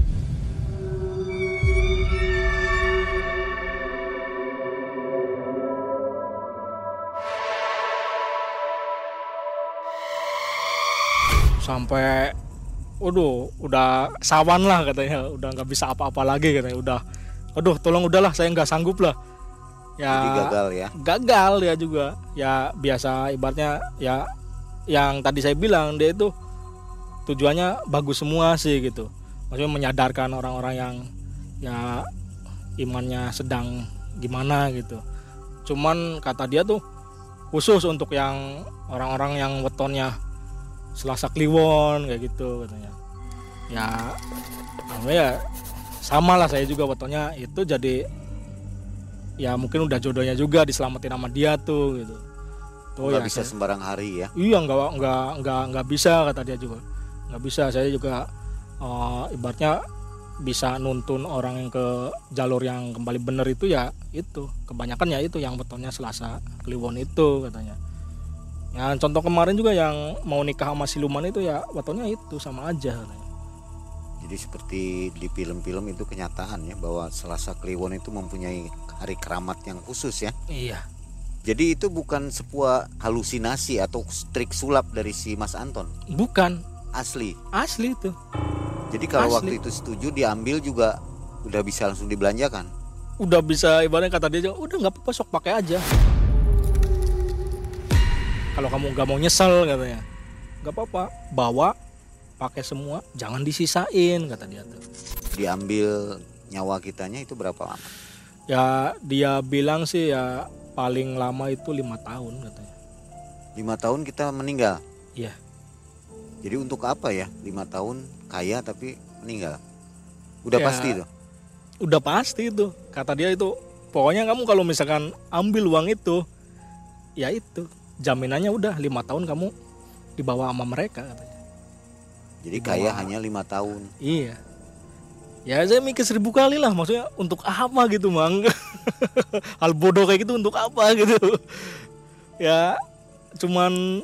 sampai 11.66 12.30
waduh 13.02 13.50
udah 13.58 14.14
sawan 14.22 14.62
lah 14.62 14.86
katanya. 14.86 15.26
Udah 15.34 15.50
nggak 15.50 15.66
bisa 15.66 15.90
apa-apa 15.90 16.22
lagi 16.22 16.54
katanya. 16.54 16.78
Udah 16.78 17.00
aduh 17.58 17.74
tolong 17.82 18.06
udahlah 18.06 18.30
saya 18.30 18.52
nggak 18.52 18.68
sanggup 18.68 19.02
lah 19.02 19.16
ya 19.96 20.12
Jadi 20.12 20.28
gagal 20.36 20.66
ya. 20.72 20.88
gagal 21.00 21.52
ya 21.64 21.74
juga. 21.76 22.06
Ya 22.36 22.52
biasa 22.76 23.32
ibaratnya 23.32 23.80
ya 23.96 24.28
yang 24.86 25.24
tadi 25.24 25.42
saya 25.42 25.56
bilang 25.58 25.98
dia 25.98 26.14
itu 26.14 26.30
tujuannya 27.26 27.90
bagus 27.90 28.22
semua 28.22 28.54
sih 28.54 28.78
gitu. 28.80 29.10
Maksudnya 29.50 29.70
menyadarkan 29.72 30.30
orang-orang 30.36 30.74
yang 30.76 30.94
ya 31.58 32.04
imannya 32.76 33.32
sedang 33.32 33.88
gimana 34.20 34.70
gitu. 34.70 35.00
Cuman 35.66 36.22
kata 36.22 36.46
dia 36.46 36.62
tuh 36.62 36.78
khusus 37.50 37.82
untuk 37.88 38.12
yang 38.14 38.62
orang-orang 38.90 39.40
yang 39.40 39.52
wetonnya 39.64 40.14
Selasa 40.96 41.28
Kliwon 41.28 42.08
kayak 42.08 42.22
gitu 42.30 42.64
katanya. 42.64 42.92
Ya 43.66 43.86
ya 45.10 45.28
sama 45.98 46.38
lah 46.38 46.46
saya 46.46 46.62
juga 46.68 46.86
wetonnya. 46.86 47.34
Itu 47.34 47.66
jadi 47.66 48.06
ya 49.36 49.52
mungkin 49.56 49.84
udah 49.84 50.00
jodohnya 50.00 50.32
juga 50.32 50.64
diselamatin 50.64 51.12
sama 51.12 51.28
dia 51.28 51.56
tuh 51.60 52.00
gitu. 52.00 52.16
Tuh 52.96 53.12
nggak 53.12 53.22
ya 53.22 53.28
bisa 53.28 53.40
saya, 53.44 53.48
sembarang 53.52 53.80
hari 53.84 54.24
ya? 54.24 54.28
Iya 54.32 54.58
nggak 54.64 54.96
nggak 54.96 55.26
nggak 55.44 55.62
nggak 55.72 55.86
bisa 55.86 56.12
kata 56.32 56.40
dia 56.42 56.56
juga. 56.56 56.80
Nggak 57.28 57.42
bisa 57.44 57.62
saya 57.68 57.88
juga 57.92 58.24
uh, 58.80 59.28
ibaratnya 59.30 59.84
bisa 60.36 60.76
nuntun 60.76 61.24
orang 61.24 61.64
yang 61.64 61.70
ke 61.72 62.12
jalur 62.32 62.60
yang 62.60 62.92
kembali 62.96 63.20
bener 63.20 63.46
itu 63.48 63.68
ya 63.68 63.92
itu. 64.16 64.48
Kebanyakan 64.64 65.12
ya 65.12 65.20
itu 65.20 65.36
yang 65.36 65.60
betonnya 65.60 65.92
Selasa 65.92 66.40
Kliwon 66.64 66.96
itu 66.96 67.44
katanya. 67.44 67.76
Ya 68.76 68.92
contoh 68.96 69.24
kemarin 69.24 69.56
juga 69.56 69.72
yang 69.72 70.20
mau 70.28 70.44
nikah 70.44 70.72
sama 70.72 70.84
siluman 70.84 71.24
itu 71.24 71.40
ya 71.40 71.64
watonya 71.72 72.08
itu 72.08 72.36
sama 72.36 72.68
aja. 72.68 72.92
Jadi 74.26 74.36
seperti 74.36 74.82
di 75.14 75.28
film-film 75.30 75.86
itu 75.92 76.02
kenyataan 76.02 76.66
ya 76.66 76.76
bahwa 76.76 77.08
Selasa 77.08 77.56
Kliwon 77.56 77.96
itu 77.96 78.12
mempunyai 78.12 78.68
hari 79.00 79.16
keramat 79.16 79.60
yang 79.68 79.78
khusus 79.84 80.24
ya. 80.24 80.32
Iya. 80.46 80.80
Jadi 81.46 81.78
itu 81.78 81.86
bukan 81.86 82.28
sebuah 82.34 82.90
halusinasi 82.98 83.78
atau 83.78 84.02
trik 84.34 84.50
sulap 84.50 84.90
dari 84.90 85.14
si 85.14 85.38
Mas 85.38 85.54
Anton. 85.54 85.86
Bukan. 86.10 86.60
Asli. 86.90 87.38
Asli 87.54 87.94
itu. 87.94 88.10
Jadi 88.90 89.06
kalau 89.06 89.30
Asli. 89.30 89.36
waktu 89.36 89.52
itu 89.62 89.70
setuju 89.70 90.08
diambil 90.10 90.58
juga 90.58 90.98
udah 91.46 91.60
bisa 91.62 91.86
langsung 91.86 92.10
dibelanjakan. 92.10 92.66
Udah 93.22 93.40
bisa 93.40 93.80
ibaratnya 93.86 94.10
kata 94.10 94.26
dia 94.28 94.50
udah 94.50 94.76
nggak 94.76 94.92
apa-apa 94.92 95.10
sok 95.14 95.30
pakai 95.32 95.52
aja 95.62 95.80
kalau 98.56 98.72
kamu 98.72 98.96
nggak 98.96 99.06
mau 99.06 99.20
nyesel 99.20 99.68
katanya 99.68 100.00
nggak 100.64 100.72
apa-apa 100.72 101.12
bawa 101.36 101.76
pakai 102.40 102.64
semua 102.64 103.04
jangan 103.12 103.44
disisain 103.44 104.24
kata 104.24 104.48
dia 104.48 104.64
tuh 104.64 104.80
diambil 105.36 106.16
nyawa 106.48 106.80
kitanya 106.80 107.20
itu 107.20 107.36
berapa 107.36 107.60
lama 107.68 107.88
ya 108.46 108.94
dia 109.02 109.42
bilang 109.42 109.84
sih 109.86 110.10
ya 110.10 110.46
paling 110.78 111.18
lama 111.18 111.50
itu 111.50 111.70
lima 111.74 111.98
tahun 112.00 112.46
katanya 112.46 112.76
lima 113.58 113.74
tahun 113.74 114.00
kita 114.06 114.30
meninggal 114.30 114.78
iya 115.18 115.34
jadi 116.40 116.62
untuk 116.62 116.82
apa 116.86 117.10
ya 117.10 117.26
lima 117.42 117.66
tahun 117.66 118.06
kaya 118.30 118.62
tapi 118.62 118.94
meninggal 119.22 119.58
udah 120.46 120.58
ya, 120.62 120.66
pasti 120.66 120.88
itu 120.94 121.04
udah 121.82 122.00
pasti 122.00 122.42
itu 122.48 122.70
kata 122.94 123.12
dia 123.18 123.34
itu 123.34 123.52
pokoknya 123.90 124.28
kamu 124.30 124.42
kalau 124.46 124.62
misalkan 124.62 125.10
ambil 125.28 125.66
uang 125.66 125.90
itu 125.90 126.22
ya 127.16 127.32
itu 127.32 127.66
jaminannya 128.00 128.52
udah 128.52 128.76
lima 128.76 129.00
tahun 129.02 129.24
kamu 129.24 129.48
dibawa 130.16 130.52
sama 130.52 130.64
mereka 130.64 131.04
katanya. 131.04 131.38
Jadi 132.44 132.58
dibawa. 132.60 132.76
kaya 132.76 132.90
hanya 132.96 133.18
lima 133.20 133.42
tahun. 133.44 133.80
Iya. 134.00 134.36
Ya 135.46 135.62
saya 135.62 135.78
mikir 135.78 136.02
seribu 136.02 136.34
kali 136.34 136.58
lah 136.58 136.74
maksudnya 136.74 137.06
untuk 137.14 137.38
apa 137.46 137.86
gitu 137.86 138.10
mang? 138.10 138.42
Hal 139.62 139.72
bodoh 139.78 140.02
kayak 140.02 140.26
gitu 140.26 140.34
untuk 140.34 140.58
apa 140.58 140.90
gitu? 140.98 141.38
Ya 142.42 142.74
cuman 143.38 144.02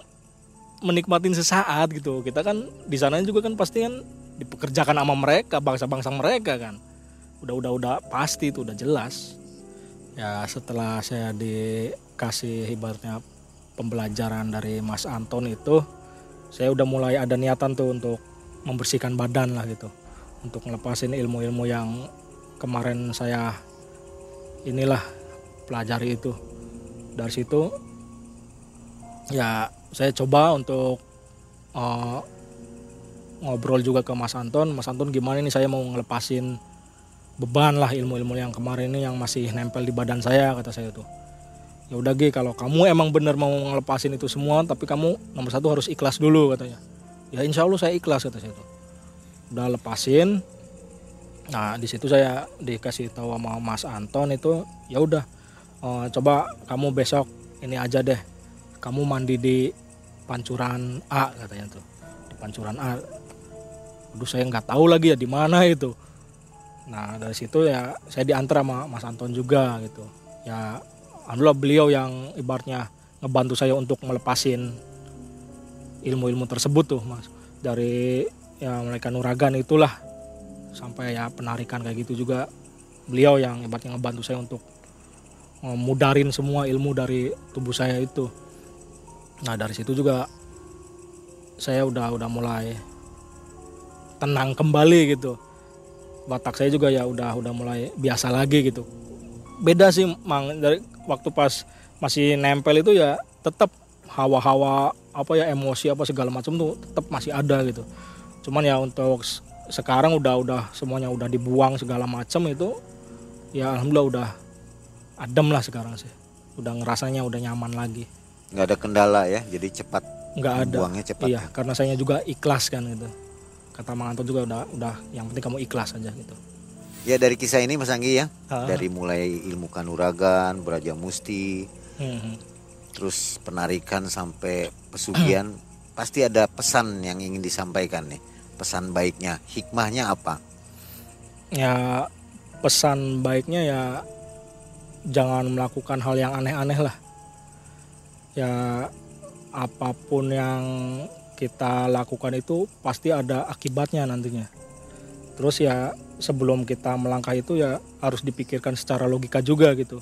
menikmatin 0.87 1.35
sesaat 1.35 1.91
gitu. 1.91 2.23
Kita 2.23 2.47
kan 2.47 2.71
di 2.87 2.95
sana 2.95 3.19
juga 3.27 3.43
kan 3.43 3.59
pasti 3.59 3.83
kan 3.83 4.07
dipekerjakan 4.39 5.03
sama 5.03 5.15
mereka 5.19 5.59
Bangsa-bangsa 5.59 6.15
mereka 6.15 6.63
kan. 6.63 6.79
Udah 7.43 7.59
udah 7.59 7.71
udah 7.75 7.95
pasti 8.07 8.55
itu 8.55 8.63
udah 8.63 8.79
jelas. 8.79 9.35
Ya 10.15 10.47
setelah 10.47 11.03
saya 11.03 11.35
dikasih 11.35 12.71
ibaratnya 12.71 13.19
pembelajaran 13.75 14.53
dari 14.55 14.79
Mas 14.79 15.11
Anton 15.11 15.51
itu, 15.51 15.83
saya 16.55 16.71
udah 16.71 16.87
mulai 16.87 17.19
ada 17.19 17.35
niatan 17.35 17.75
tuh 17.75 17.91
untuk 17.91 18.21
membersihkan 18.63 19.17
badan 19.17 19.57
lah 19.57 19.65
gitu, 19.67 19.89
untuk 20.43 20.67
ngelepasin 20.67 21.15
ilmu-ilmu 21.15 21.65
yang 21.67 22.07
kemarin 22.59 23.15
saya 23.15 23.55
inilah 24.67 25.03
pelajari 25.67 26.19
itu. 26.19 26.35
Dari 27.13 27.33
situ 27.33 27.71
ya 29.31 29.71
saya 29.93 30.11
coba 30.13 30.53
untuk 30.55 30.99
uh, 31.73 32.21
ngobrol 33.43 33.83
juga 33.83 34.03
ke 34.03 34.13
Mas 34.15 34.35
Anton. 34.35 34.75
Mas 34.75 34.87
Anton 34.87 35.11
gimana 35.11 35.43
nih 35.43 35.55
saya 35.55 35.67
mau 35.71 35.83
ngelepasin 35.83 36.59
beban 37.41 37.75
lah 37.81 37.91
ilmu-ilmu 37.91 38.37
yang 38.37 38.53
kemarin 38.53 38.93
ini 38.93 39.09
yang 39.09 39.17
masih 39.17 39.49
nempel 39.51 39.83
di 39.83 39.91
badan 39.91 40.21
saya 40.21 40.53
kata 40.53 40.71
saya 40.71 40.93
tuh 40.93 41.05
ya 41.89 42.01
udah 42.01 42.13
Gi 42.17 42.33
kalau 42.33 42.53
kamu 42.53 42.89
emang 42.89 43.13
bener 43.13 43.37
mau 43.37 43.53
ngelepasin 43.53 44.17
itu 44.17 44.29
semua 44.29 44.65
tapi 44.65 44.85
kamu 44.85 45.37
nomor 45.37 45.51
satu 45.53 45.67
harus 45.73 45.87
ikhlas 45.89 46.17
dulu 46.21 46.53
katanya 46.53 46.81
ya 47.33 47.41
insya 47.45 47.65
Allah 47.65 47.81
saya 47.81 47.93
ikhlas 47.97 48.29
kata 48.29 48.41
saya 48.41 48.53
tuh 48.53 48.67
udah 49.53 49.77
lepasin. 49.77 50.41
Nah 51.53 51.77
di 51.77 51.85
situ 51.85 52.09
saya 52.09 52.49
dikasih 52.59 53.13
tahu 53.13 53.37
sama 53.37 53.61
Mas 53.61 53.85
Anton 53.85 54.33
itu 54.33 54.65
ya 54.89 54.99
udah 55.05 55.23
uh, 55.85 56.09
coba 56.09 56.49
kamu 56.65 56.97
besok 56.97 57.29
ini 57.61 57.77
aja 57.77 58.01
deh. 58.01 58.19
Kamu 58.83 59.05
mandi 59.05 59.37
di 59.39 59.71
pancuran 60.25 60.99
A 61.13 61.31
katanya 61.37 61.79
tuh. 61.79 61.85
Di 62.33 62.35
pancuran 62.41 62.77
A. 62.81 62.97
Aduh 64.17 64.29
saya 64.29 64.49
nggak 64.49 64.73
tahu 64.73 64.89
lagi 64.89 65.13
ya 65.13 65.17
di 65.17 65.29
mana 65.29 65.63
itu. 65.69 65.93
Nah 66.89 67.21
dari 67.21 67.37
situ 67.37 67.69
ya 67.69 67.95
saya 68.09 68.25
diantar 68.27 68.65
sama 68.65 68.89
Mas 68.89 69.05
Anton 69.05 69.31
juga 69.31 69.79
gitu. 69.85 70.03
Ya 70.49 70.81
alhamdulillah 71.29 71.59
beliau 71.59 71.87
yang 71.93 72.35
ibaratnya 72.35 72.91
ngebantu 73.23 73.55
saya 73.55 73.79
untuk 73.79 74.03
melepasin 74.03 74.75
ilmu-ilmu 76.03 76.45
tersebut 76.51 76.85
tuh 76.99 77.03
mas. 77.07 77.31
Dari 77.63 78.27
ya 78.63 78.79
mereka 78.79 79.11
nuragan 79.11 79.59
itulah. 79.59 79.91
Sampai 80.71 81.19
ya 81.19 81.27
penarikan 81.35 81.83
kayak 81.83 82.07
gitu 82.07 82.23
juga. 82.23 82.47
Beliau 83.11 83.43
yang 83.43 83.67
ibaratnya 83.67 83.99
ngebantu 83.99 84.23
saya 84.23 84.39
untuk 84.39 84.63
mudarin 85.63 86.31
semua 86.31 86.71
ilmu 86.71 86.95
dari 86.95 87.35
tubuh 87.51 87.75
saya 87.75 87.99
itu. 87.99 88.31
Nah 89.43 89.59
dari 89.59 89.75
situ 89.75 89.91
juga 89.91 90.31
saya 91.59 91.83
udah 91.83 92.15
udah 92.15 92.29
mulai 92.31 92.79
tenang 94.23 94.55
kembali 94.55 95.19
gitu. 95.19 95.35
Batak 96.31 96.55
saya 96.55 96.71
juga 96.71 96.87
ya 96.87 97.03
udah 97.03 97.35
udah 97.35 97.51
mulai 97.51 97.91
biasa 97.99 98.31
lagi 98.31 98.71
gitu. 98.71 98.87
Beda 99.59 99.91
sih 99.91 100.07
mang 100.23 100.63
dari 100.63 100.79
waktu 101.11 101.35
pas 101.35 101.67
masih 101.99 102.39
nempel 102.39 102.83
itu 102.83 102.95
ya 102.95 103.19
tetap 103.43 103.71
hawa-hawa 104.11 104.95
apa 105.15 105.33
ya 105.39 105.51
emosi 105.51 105.93
apa 105.93 106.03
segala 106.07 106.31
macam 106.31 106.55
tuh 106.59 106.75
tetap 106.79 107.05
masih 107.11 107.31
ada 107.31 107.63
gitu 107.63 107.87
cuman 108.43 108.63
ya 108.67 108.77
untuk 108.79 109.23
sekarang 109.71 110.19
udah 110.19 110.35
udah 110.43 110.63
semuanya 110.75 111.09
udah 111.09 111.31
dibuang 111.31 111.79
segala 111.79 112.05
macam 112.05 112.45
itu 112.51 112.77
ya 113.55 113.73
alhamdulillah 113.73 114.07
udah 114.11 114.29
adem 115.23 115.49
lah 115.55 115.63
sekarang 115.63 115.95
sih. 115.95 116.11
Udah 116.59 116.77
ngerasanya 116.77 117.23
udah 117.25 117.39
nyaman 117.39 117.73
lagi. 117.73 118.05
Nggak 118.53 118.65
ada 118.69 118.77
kendala 118.77 119.23
ya 119.31 119.41
jadi 119.47 119.83
cepat 119.83 120.05
nggak 120.33 120.55
ada. 120.65 120.77
buangnya 120.81 121.05
cepat 121.05 121.29
iya 121.29 121.45
karena 121.53 121.73
saya 121.77 121.95
juga 121.95 122.21
ikhlas 122.27 122.69
kan 122.69 122.85
gitu. 122.85 123.09
Kata 123.73 123.97
Mang 123.97 124.13
Anton 124.13 124.27
juga 124.29 124.45
udah 124.45 124.61
udah 124.75 124.95
yang 125.17 125.31
penting 125.33 125.45
kamu 125.45 125.59
ikhlas 125.65 125.97
aja 125.97 126.11
gitu. 126.13 126.35
Ya 127.03 127.17
dari 127.19 127.35
kisah 127.35 127.65
ini 127.65 127.75
Mas 127.81 127.91
Anggi 127.91 128.21
ya. 128.21 128.27
Ha? 128.53 128.69
dari 128.69 128.87
mulai 128.87 129.27
ilmu 129.49 129.67
kanuragan 129.73 130.61
beraja 130.63 130.93
musti 130.95 131.67
hmm. 131.99 132.35
terus 132.95 133.41
penarikan 133.43 134.07
sampai 134.11 134.69
pesugihan 134.93 135.49
pasti 135.99 136.25
ada 136.25 136.49
pesan 136.49 137.05
yang 137.05 137.21
ingin 137.21 137.41
disampaikan 137.45 138.09
nih 138.09 138.32
pesan 138.63 138.95
baiknya 138.95 139.43
hikmahnya 139.51 140.15
apa 140.15 140.39
ya 141.51 142.07
pesan 142.63 143.27
baiknya 143.27 143.61
ya 143.67 143.83
jangan 145.11 145.51
melakukan 145.51 145.99
hal 145.99 146.15
yang 146.15 146.33
aneh-aneh 146.39 146.79
lah 146.79 146.95
ya 148.39 148.87
apa 149.53 149.93
pun 149.93 150.33
yang 150.33 150.63
kita 151.43 151.91
lakukan 151.91 152.39
itu 152.39 152.71
pasti 152.87 153.11
ada 153.11 153.51
akibatnya 153.51 154.07
nantinya. 154.07 154.47
Terus 155.35 155.59
ya 155.59 155.91
sebelum 156.23 156.63
kita 156.63 156.95
melangkah 156.95 157.35
itu 157.35 157.59
ya 157.59 157.83
harus 157.99 158.23
dipikirkan 158.23 158.79
secara 158.79 159.11
logika 159.11 159.43
juga 159.43 159.75
gitu. 159.75 159.99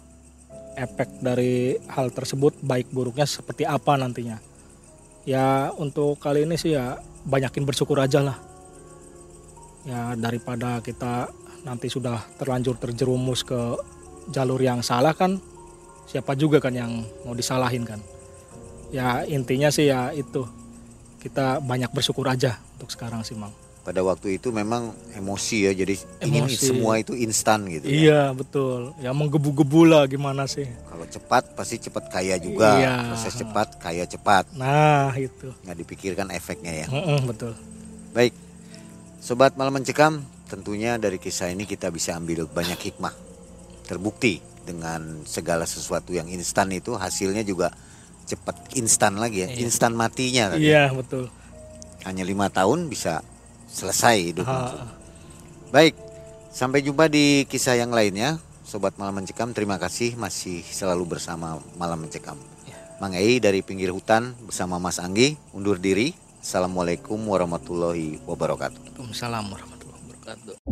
Efek 0.76 1.24
dari 1.24 1.80
hal 1.88 2.12
tersebut 2.12 2.61
baik 2.61 2.92
buruknya 2.92 3.24
seperti 3.24 3.64
apa 3.64 3.96
nantinya. 3.96 4.36
Ya 5.28 5.72
untuk 5.76 6.16
kali 6.16 6.48
ini 6.48 6.56
sih 6.56 6.76
ya 6.76 6.96
banyakin 7.28 7.68
bersyukur 7.68 8.00
aja 8.00 8.24
lah. 8.24 8.38
Ya 9.84 10.16
daripada 10.16 10.80
kita 10.80 11.28
nanti 11.64 11.92
sudah 11.92 12.24
terlanjur 12.40 12.80
terjerumus 12.80 13.44
ke 13.44 13.76
jalur 14.32 14.60
yang 14.60 14.80
salah 14.80 15.12
kan 15.12 15.36
siapa 16.08 16.32
juga 16.36 16.58
kan 16.58 16.72
yang 16.72 17.04
mau 17.24 17.36
disalahin 17.36 17.84
kan. 17.84 18.00
Ya 18.90 19.22
intinya 19.28 19.68
sih 19.68 19.92
ya 19.92 20.10
itu 20.10 20.42
kita 21.20 21.60
banyak 21.60 21.92
bersyukur 21.92 22.26
aja 22.26 22.56
untuk 22.76 22.88
sekarang 22.90 23.20
sih 23.20 23.36
mang 23.36 23.52
pada 23.81 24.05
waktu 24.05 24.37
itu 24.37 24.53
memang 24.53 24.93
emosi 25.16 25.66
ya 25.68 25.72
jadi 25.72 25.97
emosi. 25.97 26.24
ingin 26.24 26.45
semua 26.53 27.01
itu 27.01 27.16
instan 27.16 27.64
gitu 27.66 27.89
ya. 27.89 27.93
iya 27.93 28.22
kan? 28.31 28.39
betul 28.39 28.81
ya 29.01 29.11
menggebu-gebu 29.16 29.89
lah 29.89 30.05
gimana 30.05 30.45
sih 30.45 30.68
kalau 30.89 31.07
cepat 31.09 31.57
pasti 31.57 31.81
cepat 31.81 32.12
kaya 32.12 32.37
juga 32.37 32.76
iya. 32.76 32.95
proses 33.09 33.35
cepat 33.41 33.68
kaya 33.81 34.05
cepat 34.05 34.45
nah 34.53 35.11
itu 35.16 35.49
nggak 35.64 35.76
dipikirkan 35.81 36.28
efeknya 36.31 36.85
ya 36.85 36.87
mm 36.93 37.03
-mm, 37.03 37.18
betul 37.24 37.53
baik 38.12 38.37
sobat 39.24 39.57
malam 39.57 39.81
mencekam 39.81 40.20
tentunya 40.51 41.01
dari 41.01 41.16
kisah 41.16 41.49
ini 41.49 41.64
kita 41.64 41.89
bisa 41.89 42.18
ambil 42.18 42.45
banyak 42.45 42.76
hikmah 42.76 43.14
terbukti 43.89 44.45
dengan 44.62 45.24
segala 45.26 45.64
sesuatu 45.64 46.12
yang 46.14 46.28
instan 46.28 46.70
itu 46.70 46.95
hasilnya 46.95 47.43
juga 47.43 47.72
cepat 48.31 48.78
instan 48.78 49.18
lagi 49.18 49.43
ya, 49.43 49.49
iya. 49.51 49.66
instan 49.66 49.93
matinya 49.99 50.55
tadi. 50.55 50.70
Iya 50.70 50.95
betul. 50.95 51.26
Hanya 52.07 52.22
lima 52.22 52.47
tahun 52.47 52.87
bisa 52.87 53.26
selesai 53.70 54.16
hidup. 54.18 54.46
Baik, 55.70 55.94
sampai 56.50 56.82
jumpa 56.82 57.06
di 57.06 57.46
kisah 57.46 57.78
yang 57.78 57.94
lainnya. 57.94 58.42
Sobat 58.66 58.94
Malam 59.02 59.18
Mencekam, 59.18 59.50
terima 59.50 59.82
kasih 59.82 60.14
masih 60.14 60.62
selalu 60.62 61.18
bersama 61.18 61.58
Malam 61.74 62.06
Mencekam. 62.06 62.38
Ya. 62.70 62.78
Mang 63.02 63.18
Ei 63.18 63.42
dari 63.42 63.66
pinggir 63.66 63.90
hutan 63.90 64.30
bersama 64.46 64.78
Mas 64.78 65.02
Anggi 65.02 65.34
undur 65.50 65.74
diri. 65.74 66.14
Assalamualaikum 66.38 67.18
warahmatullahi 67.18 68.22
wabarakatuh. 68.30 68.78
Waalaikumsalam 68.94 69.44
warahmatullahi 69.50 70.02
wabarakatuh. 70.06 70.69